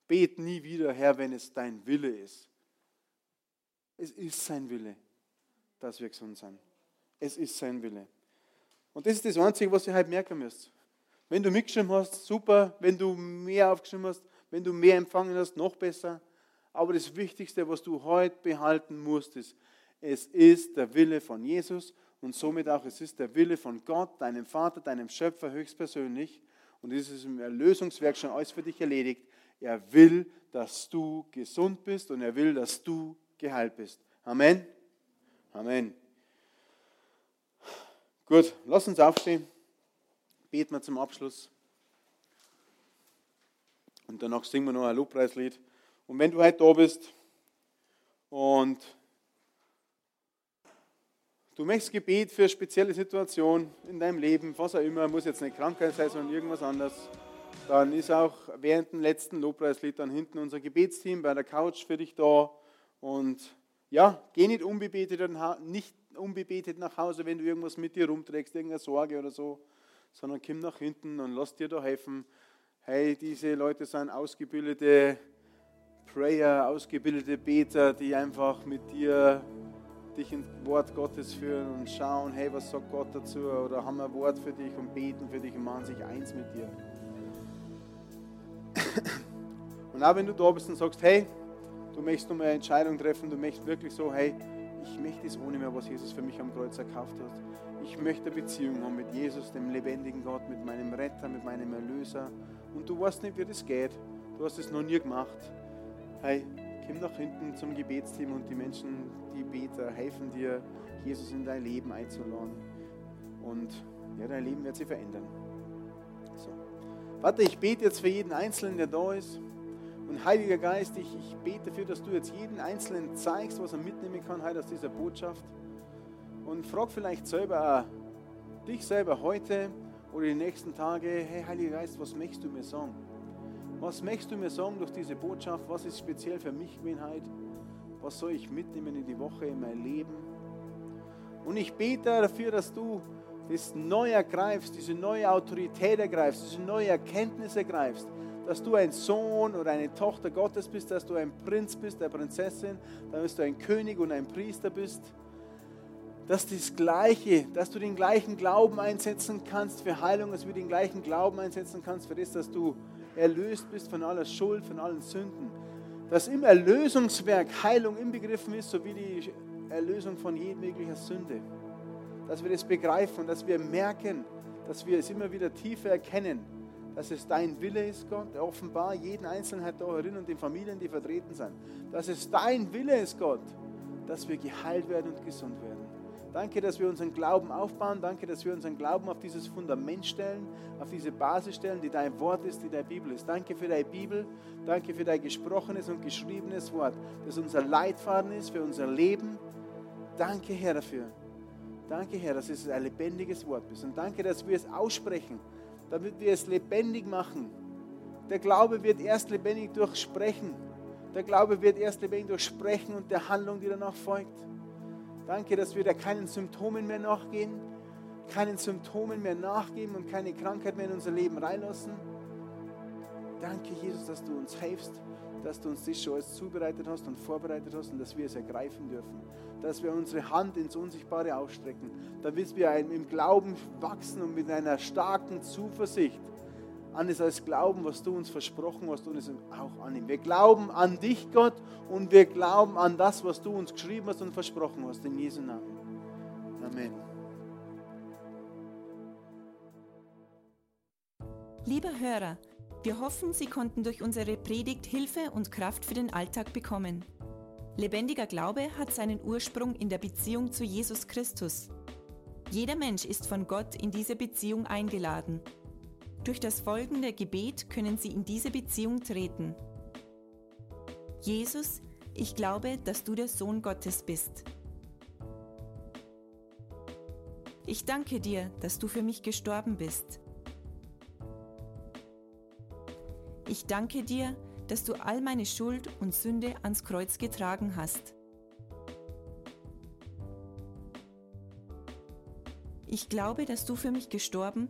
Bet 0.08 0.38
nie 0.38 0.64
wieder, 0.64 0.94
Herr, 0.94 1.18
wenn 1.18 1.34
es 1.34 1.52
dein 1.52 1.86
Wille 1.86 2.10
ist. 2.10 2.48
Es 3.98 4.12
ist 4.12 4.46
sein 4.46 4.70
Wille, 4.70 4.96
dass 5.80 6.00
wir 6.00 6.08
gesund 6.08 6.38
sind. 6.38 6.60
Es 7.20 7.36
ist 7.36 7.58
sein 7.58 7.82
Wille. 7.82 8.08
Und 8.94 9.06
das 9.06 9.14
ist 9.14 9.26
das 9.26 9.38
Einzige, 9.38 9.72
was 9.72 9.86
ihr 9.88 9.94
halt 9.94 10.08
merken 10.08 10.38
müsst. 10.38 10.72
Wenn 11.30 11.44
du 11.44 11.52
mitgeschrieben 11.52 11.92
hast, 11.92 12.26
super. 12.26 12.76
Wenn 12.80 12.98
du 12.98 13.16
mehr 13.16 13.72
aufgeschrieben 13.72 14.06
hast, 14.06 14.24
wenn 14.50 14.64
du 14.64 14.74
mehr 14.74 14.98
empfangen 14.98 15.36
hast, 15.36 15.58
noch 15.58 15.76
besser. 15.76 16.22
Aber 16.74 16.94
das 16.94 17.16
Wichtigste, 17.16 17.68
was 17.68 17.82
du 17.82 18.04
heute 18.04 18.38
behalten 18.42 18.98
musst, 18.98 19.36
ist, 19.36 19.56
es 20.00 20.28
ist 20.28 20.78
der 20.78 20.94
Wille 20.94 21.22
von 21.22 21.44
Jesus 21.44 21.94
und 22.22 22.36
somit 22.36 22.70
auch, 22.70 22.86
es 22.86 23.02
ist 23.02 23.20
der 23.20 23.34
Wille 23.34 23.58
von 23.58 23.84
Gott, 23.84 24.22
deinem 24.22 24.46
Vater, 24.46 24.82
deinem 24.82 25.10
Schöpfer 25.10 25.52
höchstpersönlich. 25.52 26.42
Und 26.82 26.94
es 26.94 27.10
ist 27.10 27.26
im 27.26 27.40
Erlösungswerk 27.40 28.16
schon 28.16 28.30
alles 28.30 28.52
für 28.52 28.62
dich 28.62 28.80
erledigt. 28.80 29.28
Er 29.60 29.82
will, 29.92 30.32
dass 30.52 30.88
du 30.90 31.26
gesund 31.32 31.84
bist 31.84 32.12
und 32.12 32.22
er 32.22 32.36
will, 32.36 32.54
dass 32.54 32.84
du 32.84 33.18
geheilt 33.38 33.76
bist. 33.76 34.00
Amen. 34.24 34.66
Amen. 35.54 35.94
Gut, 38.26 38.54
lass 38.66 38.88
uns 38.88 39.00
aufstehen. 39.00 39.48
Beten 40.52 40.74
wir 40.74 40.82
zum 40.82 40.98
Abschluss. 40.98 41.50
Und 44.08 44.24
danach 44.24 44.44
singen 44.44 44.66
wir 44.66 44.74
noch 44.74 44.86
ein 44.86 44.96
Lobpreislied. 44.96 45.60
Und 46.08 46.20
wenn 46.20 46.32
du 46.32 46.42
heute 46.42 46.58
da 46.58 46.74
bist 46.74 47.14
und 48.30 48.80
Du 51.58 51.66
möchtest 51.66 51.92
Gebet 51.92 52.32
für 52.32 52.48
spezielle 52.48 52.94
Situationen 52.94 53.72
in 53.90 54.00
deinem 54.00 54.20
Leben, 54.20 54.56
was 54.60 54.76
auch 54.76 54.80
immer, 54.80 55.08
muss 55.08 55.26
jetzt 55.26 55.42
nicht 55.42 55.58
Krankheit 55.58 55.96
sein, 55.96 56.08
sondern 56.08 56.32
irgendwas 56.32 56.62
anderes. 56.62 56.94
Dann 57.68 57.94
ist 57.94 58.12
auch 58.12 58.38
während 58.58 58.92
dem 58.92 59.00
letzten 59.00 59.42
Lobpreislied 59.42 59.98
dann 59.98 60.12
hinten 60.12 60.38
unser 60.38 60.60
Gebetsteam 60.60 61.24
bei 61.24 61.34
der 61.34 61.44
Couch 61.44 61.84
für 61.84 61.98
dich 61.98 62.14
da. 62.14 62.52
Und 63.00 63.56
ja, 63.90 64.22
geh 64.34 64.48
nicht 64.48 64.62
unbebetet, 64.62 65.20
nicht 65.62 65.96
unbebetet 66.16 66.78
nach 66.78 66.96
Hause, 66.96 67.26
wenn 67.26 67.40
du 67.40 67.44
irgendwas 67.44 67.76
mit 67.76 67.96
dir 67.96 68.08
rumträgst, 68.08 68.54
irgendeine 68.54 68.78
Sorge 68.78 69.18
oder 69.18 69.32
so, 69.32 69.60
sondern 70.14 70.40
komm 70.46 70.60
nach 70.60 70.78
hinten 70.78 71.20
und 71.20 71.32
lass 71.32 71.56
dir 71.56 71.70
da 71.70 71.82
helfen. 71.82 72.24
Hey, 72.90 73.18
diese 73.18 73.54
Leute 73.54 73.86
sind 73.86 74.10
ausgebildete 74.10 75.18
Prayer, 76.14 76.70
ausgebildete 76.70 77.38
Beter, 77.38 77.92
die 77.92 78.16
einfach 78.16 78.66
mit 78.66 78.80
dir 78.94 79.42
dich 80.16 80.32
ins 80.32 80.46
Wort 80.64 80.96
Gottes 80.96 81.34
führen 81.34 81.70
und 81.80 81.90
schauen, 81.90 82.32
hey, 82.32 82.48
was 82.54 82.72
sagt 82.72 82.90
Gott 82.90 83.14
dazu? 83.14 83.40
Oder 83.40 83.84
haben 83.84 84.00
ein 84.00 84.14
Wort 84.14 84.40
für 84.40 84.54
dich 84.54 84.74
und 84.78 84.94
beten 84.94 85.28
für 85.28 85.38
dich 85.38 85.54
und 85.54 85.66
machen 85.66 85.84
sich 85.84 86.02
eins 86.02 86.34
mit 86.34 86.46
dir. 86.56 86.70
Und 89.94 90.02
auch 90.02 90.16
wenn 90.16 90.26
du 90.26 90.32
da 90.34 90.50
bist 90.52 90.70
und 90.70 90.78
sagst, 90.78 91.02
hey, 91.02 91.28
du 91.94 92.02
möchtest 92.02 92.30
nur 92.30 92.40
eine 92.40 92.54
Entscheidung 92.54 92.98
treffen, 92.98 93.30
du 93.30 93.36
möchtest 93.36 93.68
wirklich 93.68 93.92
so, 93.92 94.14
hey, 94.14 94.34
ich 94.82 94.98
möchte 94.98 95.28
es 95.28 95.38
ohne 95.38 95.58
mehr, 95.58 95.76
was 95.76 95.90
Jesus 95.90 96.14
für 96.14 96.22
mich 96.22 96.40
am 96.40 96.54
Kreuz 96.54 96.78
erkauft 96.78 97.20
hat. 97.20 97.42
Ich 97.84 98.00
möchte 98.00 98.28
eine 98.28 98.42
Beziehung 98.42 98.82
haben 98.82 98.96
mit 98.96 99.12
Jesus, 99.12 99.52
dem 99.52 99.72
lebendigen 99.72 100.24
Gott, 100.24 100.48
mit 100.48 100.64
meinem 100.64 100.94
Retter, 100.94 101.28
mit 101.28 101.44
meinem 101.44 101.74
Erlöser. 101.74 102.32
Und 102.76 102.88
du 102.88 103.00
weißt 103.00 103.24
nicht, 103.24 103.38
wie 103.38 103.46
das 103.46 103.66
geht. 103.66 103.92
Du 104.38 104.46
hast 104.46 104.58
es 104.60 104.72
noch 104.72 104.84
nie 104.84 105.00
gemacht. 105.00 105.38
Hey, 106.22 106.46
komm 106.88 107.00
nach 107.00 107.16
hinten 107.18 107.56
zum 107.56 107.76
Gebetsteam 107.76 108.34
und 108.34 108.50
die 108.50 108.56
Menschen, 108.56 109.10
die 109.36 109.44
Beter, 109.44 109.92
helfen 109.92 110.32
dir, 110.32 110.62
Jesus 111.06 111.32
in 111.32 111.46
dein 111.46 111.64
Leben 111.64 111.92
einzuladen. 111.92 112.52
Und 113.44 113.84
ja, 114.20 114.28
dein 114.28 114.46
Leben 114.46 114.64
wird 114.64 114.76
sich 114.76 114.88
verändern. 114.88 115.24
So. 116.36 116.50
Warte, 117.22 117.44
ich 117.44 117.58
bete 117.58 117.86
jetzt 117.86 118.00
für 118.00 118.10
jeden 118.10 118.32
Einzelnen, 118.32 118.78
der 118.78 118.88
da 118.88 119.14
ist. 119.14 119.40
Und 120.08 120.24
Heiliger 120.24 120.58
Geist, 120.58 120.98
ich, 120.98 121.16
ich 121.16 121.36
bete 121.44 121.70
dafür, 121.70 121.86
dass 121.86 122.02
du 122.02 122.12
jetzt 122.12 122.34
jeden 122.36 122.60
Einzelnen 122.60 123.16
zeigst, 123.16 123.62
was 123.62 123.74
er 123.74 123.80
mitnehmen 123.80 124.24
kann 124.26 124.42
heute 124.42 124.60
aus 124.60 124.68
dieser 124.68 124.90
Botschaft. 124.90 125.44
Und 126.46 126.66
frag 126.66 126.92
vielleicht 126.92 127.28
selber 127.28 127.80
auch 127.80 128.66
dich 128.68 128.86
selber 128.86 129.22
heute 129.22 129.70
oder 130.14 130.26
die 130.26 130.36
nächsten 130.36 130.74
Tage, 130.74 131.08
hey 131.08 131.44
Heiliger 131.44 131.78
Geist, 131.78 132.00
was 132.00 132.16
möchtest 132.16 132.44
du 132.44 132.50
mir 132.50 132.64
sagen? 132.64 132.94
Was 133.80 134.02
möchtest 134.02 134.32
du 134.32 134.38
mir 134.38 134.50
sagen 134.50 134.78
durch 134.80 134.92
diese 134.92 135.16
Botschaft? 135.16 135.64
Was 135.68 135.86
ist 135.86 136.00
speziell 136.00 136.40
für 136.40 136.52
mich 136.52 136.80
gewesen 136.80 137.00
heute? 137.04 137.30
Was 138.02 138.18
soll 138.18 138.32
ich 138.32 138.50
mitnehmen 138.50 138.96
in 138.96 139.06
die 139.06 139.18
Woche, 139.18 139.46
in 139.46 139.60
mein 139.60 139.84
Leben? 139.84 140.14
Und 141.46 141.58
ich 141.58 141.74
bete 141.74 142.04
dafür, 142.04 142.52
dass 142.52 142.74
du 142.74 143.02
das 143.50 143.74
neu 143.76 144.12
ergreifst, 144.12 144.76
diese 144.76 144.94
neue 144.94 145.30
Autorität 145.30 146.00
ergreifst, 146.00 146.52
diese 146.52 146.62
neue 146.62 146.88
Erkenntnis 146.88 147.56
ergreifst, 147.56 148.08
dass 148.46 148.62
du 148.62 148.76
ein 148.76 148.92
Sohn 148.92 149.56
oder 149.56 149.72
eine 149.72 149.94
Tochter 149.94 150.30
Gottes 150.30 150.68
bist, 150.68 150.92
dass 150.92 151.06
du 151.06 151.16
ein 151.16 151.32
Prinz 151.46 151.76
bist, 151.76 152.02
eine 152.02 152.10
Prinzessin, 152.10 152.78
dass 153.12 153.36
du 153.36 153.44
ein 153.44 153.58
König 153.58 154.00
und 154.00 154.12
ein 154.12 154.26
Priester 154.26 154.70
bist, 154.70 155.02
dass 156.28 156.46
das 156.46 156.76
Gleiche, 156.76 157.46
dass 157.54 157.70
du 157.70 157.80
den 157.80 157.96
gleichen 157.96 158.36
Glauben 158.36 158.80
einsetzen 158.80 159.42
kannst 159.50 159.82
für 159.82 160.02
Heilung, 160.02 160.32
dass 160.32 160.46
du 160.46 160.52
den 160.52 160.68
gleichen 160.68 161.02
Glauben 161.02 161.40
einsetzen 161.40 161.82
kannst 161.84 162.08
für 162.08 162.16
das, 162.16 162.32
dass 162.34 162.52
du 162.52 162.76
erlöst 163.16 163.70
bist 163.72 163.90
von 163.90 164.04
aller 164.04 164.26
Schuld, 164.26 164.66
von 164.66 164.80
allen 164.80 165.02
Sünden. 165.02 165.50
Dass 166.10 166.28
im 166.28 166.44
Erlösungswerk 166.44 167.48
Heilung 167.64 167.98
inbegriffen 167.98 168.54
ist, 168.54 168.70
sowie 168.70 168.94
die 168.94 169.34
Erlösung 169.70 170.18
von 170.18 170.36
jeglicher 170.36 170.96
Sünde. 170.96 171.42
Dass 172.28 172.44
wir 172.44 172.52
das 172.52 172.64
begreifen 172.64 173.26
dass 173.26 173.46
wir 173.48 173.58
merken, 173.58 174.26
dass 174.68 174.86
wir 174.86 175.00
es 175.00 175.10
immer 175.10 175.32
wieder 175.32 175.54
tiefer 175.54 175.92
erkennen, 175.92 176.40
dass 176.94 177.12
es 177.12 177.26
dein 177.26 177.60
Wille 177.62 177.88
ist, 177.88 178.10
Gott, 178.10 178.36
offenbar 178.36 178.94
jeden 178.96 179.26
Einzelnen 179.26 179.74
da 179.78 179.86
herin 179.86 180.18
und 180.18 180.28
den 180.28 180.38
Familien, 180.38 180.78
die 180.80 180.90
vertreten 180.90 181.34
sind. 181.34 181.52
Dass 181.92 182.08
es 182.10 182.30
dein 182.30 182.72
Wille 182.74 183.00
ist, 183.00 183.18
Gott, 183.18 183.40
dass 184.08 184.28
wir 184.28 184.38
geheilt 184.38 184.90
werden 184.90 185.14
und 185.14 185.24
gesund 185.24 185.62
werden. 185.62 185.77
Danke, 186.38 186.62
dass 186.62 186.80
wir 186.80 186.88
unseren 186.88 187.12
Glauben 187.16 187.52
aufbauen. 187.52 188.00
Danke, 188.00 188.28
dass 188.28 188.46
wir 188.46 188.54
unseren 188.54 188.78
Glauben 188.78 189.10
auf 189.10 189.18
dieses 189.18 189.48
Fundament 189.48 190.06
stellen, 190.06 190.48
auf 190.80 190.88
diese 190.92 191.12
Basis 191.12 191.56
stellen, 191.56 191.82
die 191.82 191.90
dein 191.90 192.20
Wort 192.20 192.46
ist, 192.46 192.62
die 192.62 192.70
deine 192.70 192.84
Bibel 192.84 193.12
ist. 193.12 193.28
Danke 193.28 193.56
für 193.56 193.68
deine 193.68 193.84
Bibel. 193.84 194.24
Danke 194.64 194.94
für 194.94 195.04
dein 195.04 195.20
gesprochenes 195.20 195.90
und 195.90 196.00
geschriebenes 196.00 196.72
Wort, 196.74 196.94
das 197.26 197.40
unser 197.40 197.64
Leitfaden 197.64 198.34
ist 198.34 198.52
für 198.52 198.62
unser 198.62 198.86
Leben. 198.86 199.40
Danke, 200.16 200.54
Herr, 200.54 200.76
dafür. 200.76 201.06
Danke, 201.90 202.18
Herr, 202.18 202.36
dass 202.36 202.50
es 202.50 202.70
ein 202.70 202.84
lebendiges 202.84 203.44
Wort 203.48 203.64
ist. 203.72 203.84
Und 203.84 203.98
danke, 203.98 204.22
dass 204.22 204.46
wir 204.48 204.58
es 204.58 204.68
aussprechen, 204.72 205.40
damit 205.90 206.20
wir 206.20 206.32
es 206.34 206.46
lebendig 206.46 207.08
machen. 207.08 207.50
Der 208.30 208.38
Glaube 208.38 208.84
wird 208.84 209.02
erst 209.02 209.32
lebendig 209.32 209.74
durch 209.74 209.96
Sprechen. 209.96 210.54
Der 211.16 211.24
Glaube 211.24 211.60
wird 211.64 211.80
erst 211.80 212.00
lebendig 212.04 212.28
durch 212.28 212.44
Sprechen 212.44 212.94
und 212.94 213.10
der 213.10 213.28
Handlung, 213.28 213.60
die 213.60 213.70
danach 213.70 213.96
folgt. 213.96 214.46
Danke, 215.28 215.58
dass 215.58 215.76
wir 215.76 215.84
da 215.84 215.94
keinen 215.94 216.26
Symptomen 216.26 216.88
mehr 216.88 217.00
nachgehen, 217.00 217.52
keinen 218.30 218.58
Symptomen 218.58 219.22
mehr 219.22 219.36
nachgeben 219.36 219.96
und 219.96 220.10
keine 220.10 220.32
Krankheit 220.32 220.78
mehr 220.78 220.86
in 220.86 220.94
unser 220.94 221.12
Leben 221.12 221.38
reinlassen. 221.38 221.92
Danke, 223.42 223.74
Jesus, 223.82 224.06
dass 224.06 224.24
du 224.24 224.38
uns 224.38 224.56
hilfst, 224.56 225.02
dass 225.44 225.60
du 225.60 225.70
uns 225.70 225.84
das 225.84 226.02
schon 226.02 226.14
alles 226.14 226.34
zubereitet 226.34 226.88
hast 226.88 227.08
und 227.08 227.20
vorbereitet 227.20 227.76
hast 227.76 227.92
und 227.92 228.00
dass 228.00 228.18
wir 228.18 228.26
es 228.26 228.36
ergreifen 228.36 228.88
dürfen. 228.88 229.22
Dass 229.62 229.84
wir 229.84 229.92
unsere 229.92 230.30
Hand 230.30 230.56
ins 230.56 230.78
Unsichtbare 230.78 231.36
ausstrecken, 231.36 231.92
damit 232.24 232.56
wir 232.56 232.74
im 232.76 233.10
Glauben 233.10 233.56
wachsen 233.82 234.22
und 234.22 234.34
mit 234.34 234.50
einer 234.50 234.78
starken 234.78 235.42
Zuversicht 235.42 236.22
an 236.98 237.08
das 237.08 237.22
als 237.22 237.46
Glauben, 237.46 237.86
was 237.86 238.02
du 238.02 238.16
uns 238.16 238.28
versprochen 238.30 238.90
hast 238.90 239.08
und 239.08 239.18
es 239.18 239.32
auch 239.52 239.86
annehmen. 239.86 240.08
Wir 240.08 240.18
glauben 240.18 240.72
an 240.72 241.00
dich, 241.00 241.28
Gott, 241.32 241.54
und 241.90 242.12
wir 242.12 242.26
glauben 242.26 242.76
an 242.76 242.98
das, 242.98 243.24
was 243.24 243.40
du 243.40 243.52
uns 243.52 243.72
geschrieben 243.72 244.08
hast 244.08 244.22
und 244.24 244.34
versprochen 244.34 244.84
hast. 244.88 245.06
In 245.06 245.20
Jesu 245.20 245.42
Namen. 245.42 245.78
Amen. 246.64 246.92
Lieber 251.66 252.00
Hörer, 252.00 252.38
wir 252.82 253.00
hoffen, 253.00 253.32
Sie 253.32 253.46
konnten 253.46 253.84
durch 253.84 254.02
unsere 254.02 254.36
Predigt 254.36 254.88
Hilfe 254.88 255.30
und 255.32 255.52
Kraft 255.52 255.86
für 255.86 255.94
den 255.94 256.12
Alltag 256.12 256.52
bekommen. 256.52 257.06
Lebendiger 257.76 258.26
Glaube 258.26 258.70
hat 258.76 258.92
seinen 258.92 259.22
Ursprung 259.24 259.76
in 259.76 259.90
der 259.90 260.00
Beziehung 260.00 260.52
zu 260.52 260.64
Jesus 260.64 261.08
Christus. 261.08 261.70
Jeder 262.50 262.76
Mensch 262.76 263.06
ist 263.06 263.28
von 263.28 263.46
Gott 263.46 263.76
in 263.76 263.92
diese 263.92 264.16
Beziehung 264.16 264.66
eingeladen 264.66 265.42
durch 266.28 266.40
das 266.42 266.60
folgende 266.60 267.14
Gebet 267.14 267.70
können 267.70 267.98
Sie 267.98 268.10
in 268.10 268.26
diese 268.26 268.52
Beziehung 268.52 269.00
treten. 269.02 269.56
Jesus, 271.22 271.82
ich 272.14 272.36
glaube, 272.36 272.78
dass 272.84 273.06
du 273.06 273.16
der 273.16 273.30
Sohn 273.30 273.62
Gottes 273.62 274.04
bist. 274.04 274.44
Ich 277.66 277.86
danke 277.86 278.20
dir, 278.20 278.52
dass 278.60 278.78
du 278.78 278.90
für 278.90 279.02
mich 279.02 279.22
gestorben 279.22 279.78
bist. 279.78 280.20
Ich 283.48 283.66
danke 283.66 284.04
dir, 284.04 284.36
dass 284.68 284.84
du 284.84 284.96
all 284.96 285.22
meine 285.22 285.46
Schuld 285.46 285.90
und 286.02 286.14
Sünde 286.14 286.56
ans 286.62 286.84
Kreuz 286.84 287.18
getragen 287.18 287.78
hast. 287.78 288.14
Ich 292.86 293.08
glaube, 293.08 293.46
dass 293.46 293.66
du 293.66 293.78
für 293.78 293.92
mich 293.92 294.10
gestorben 294.10 294.70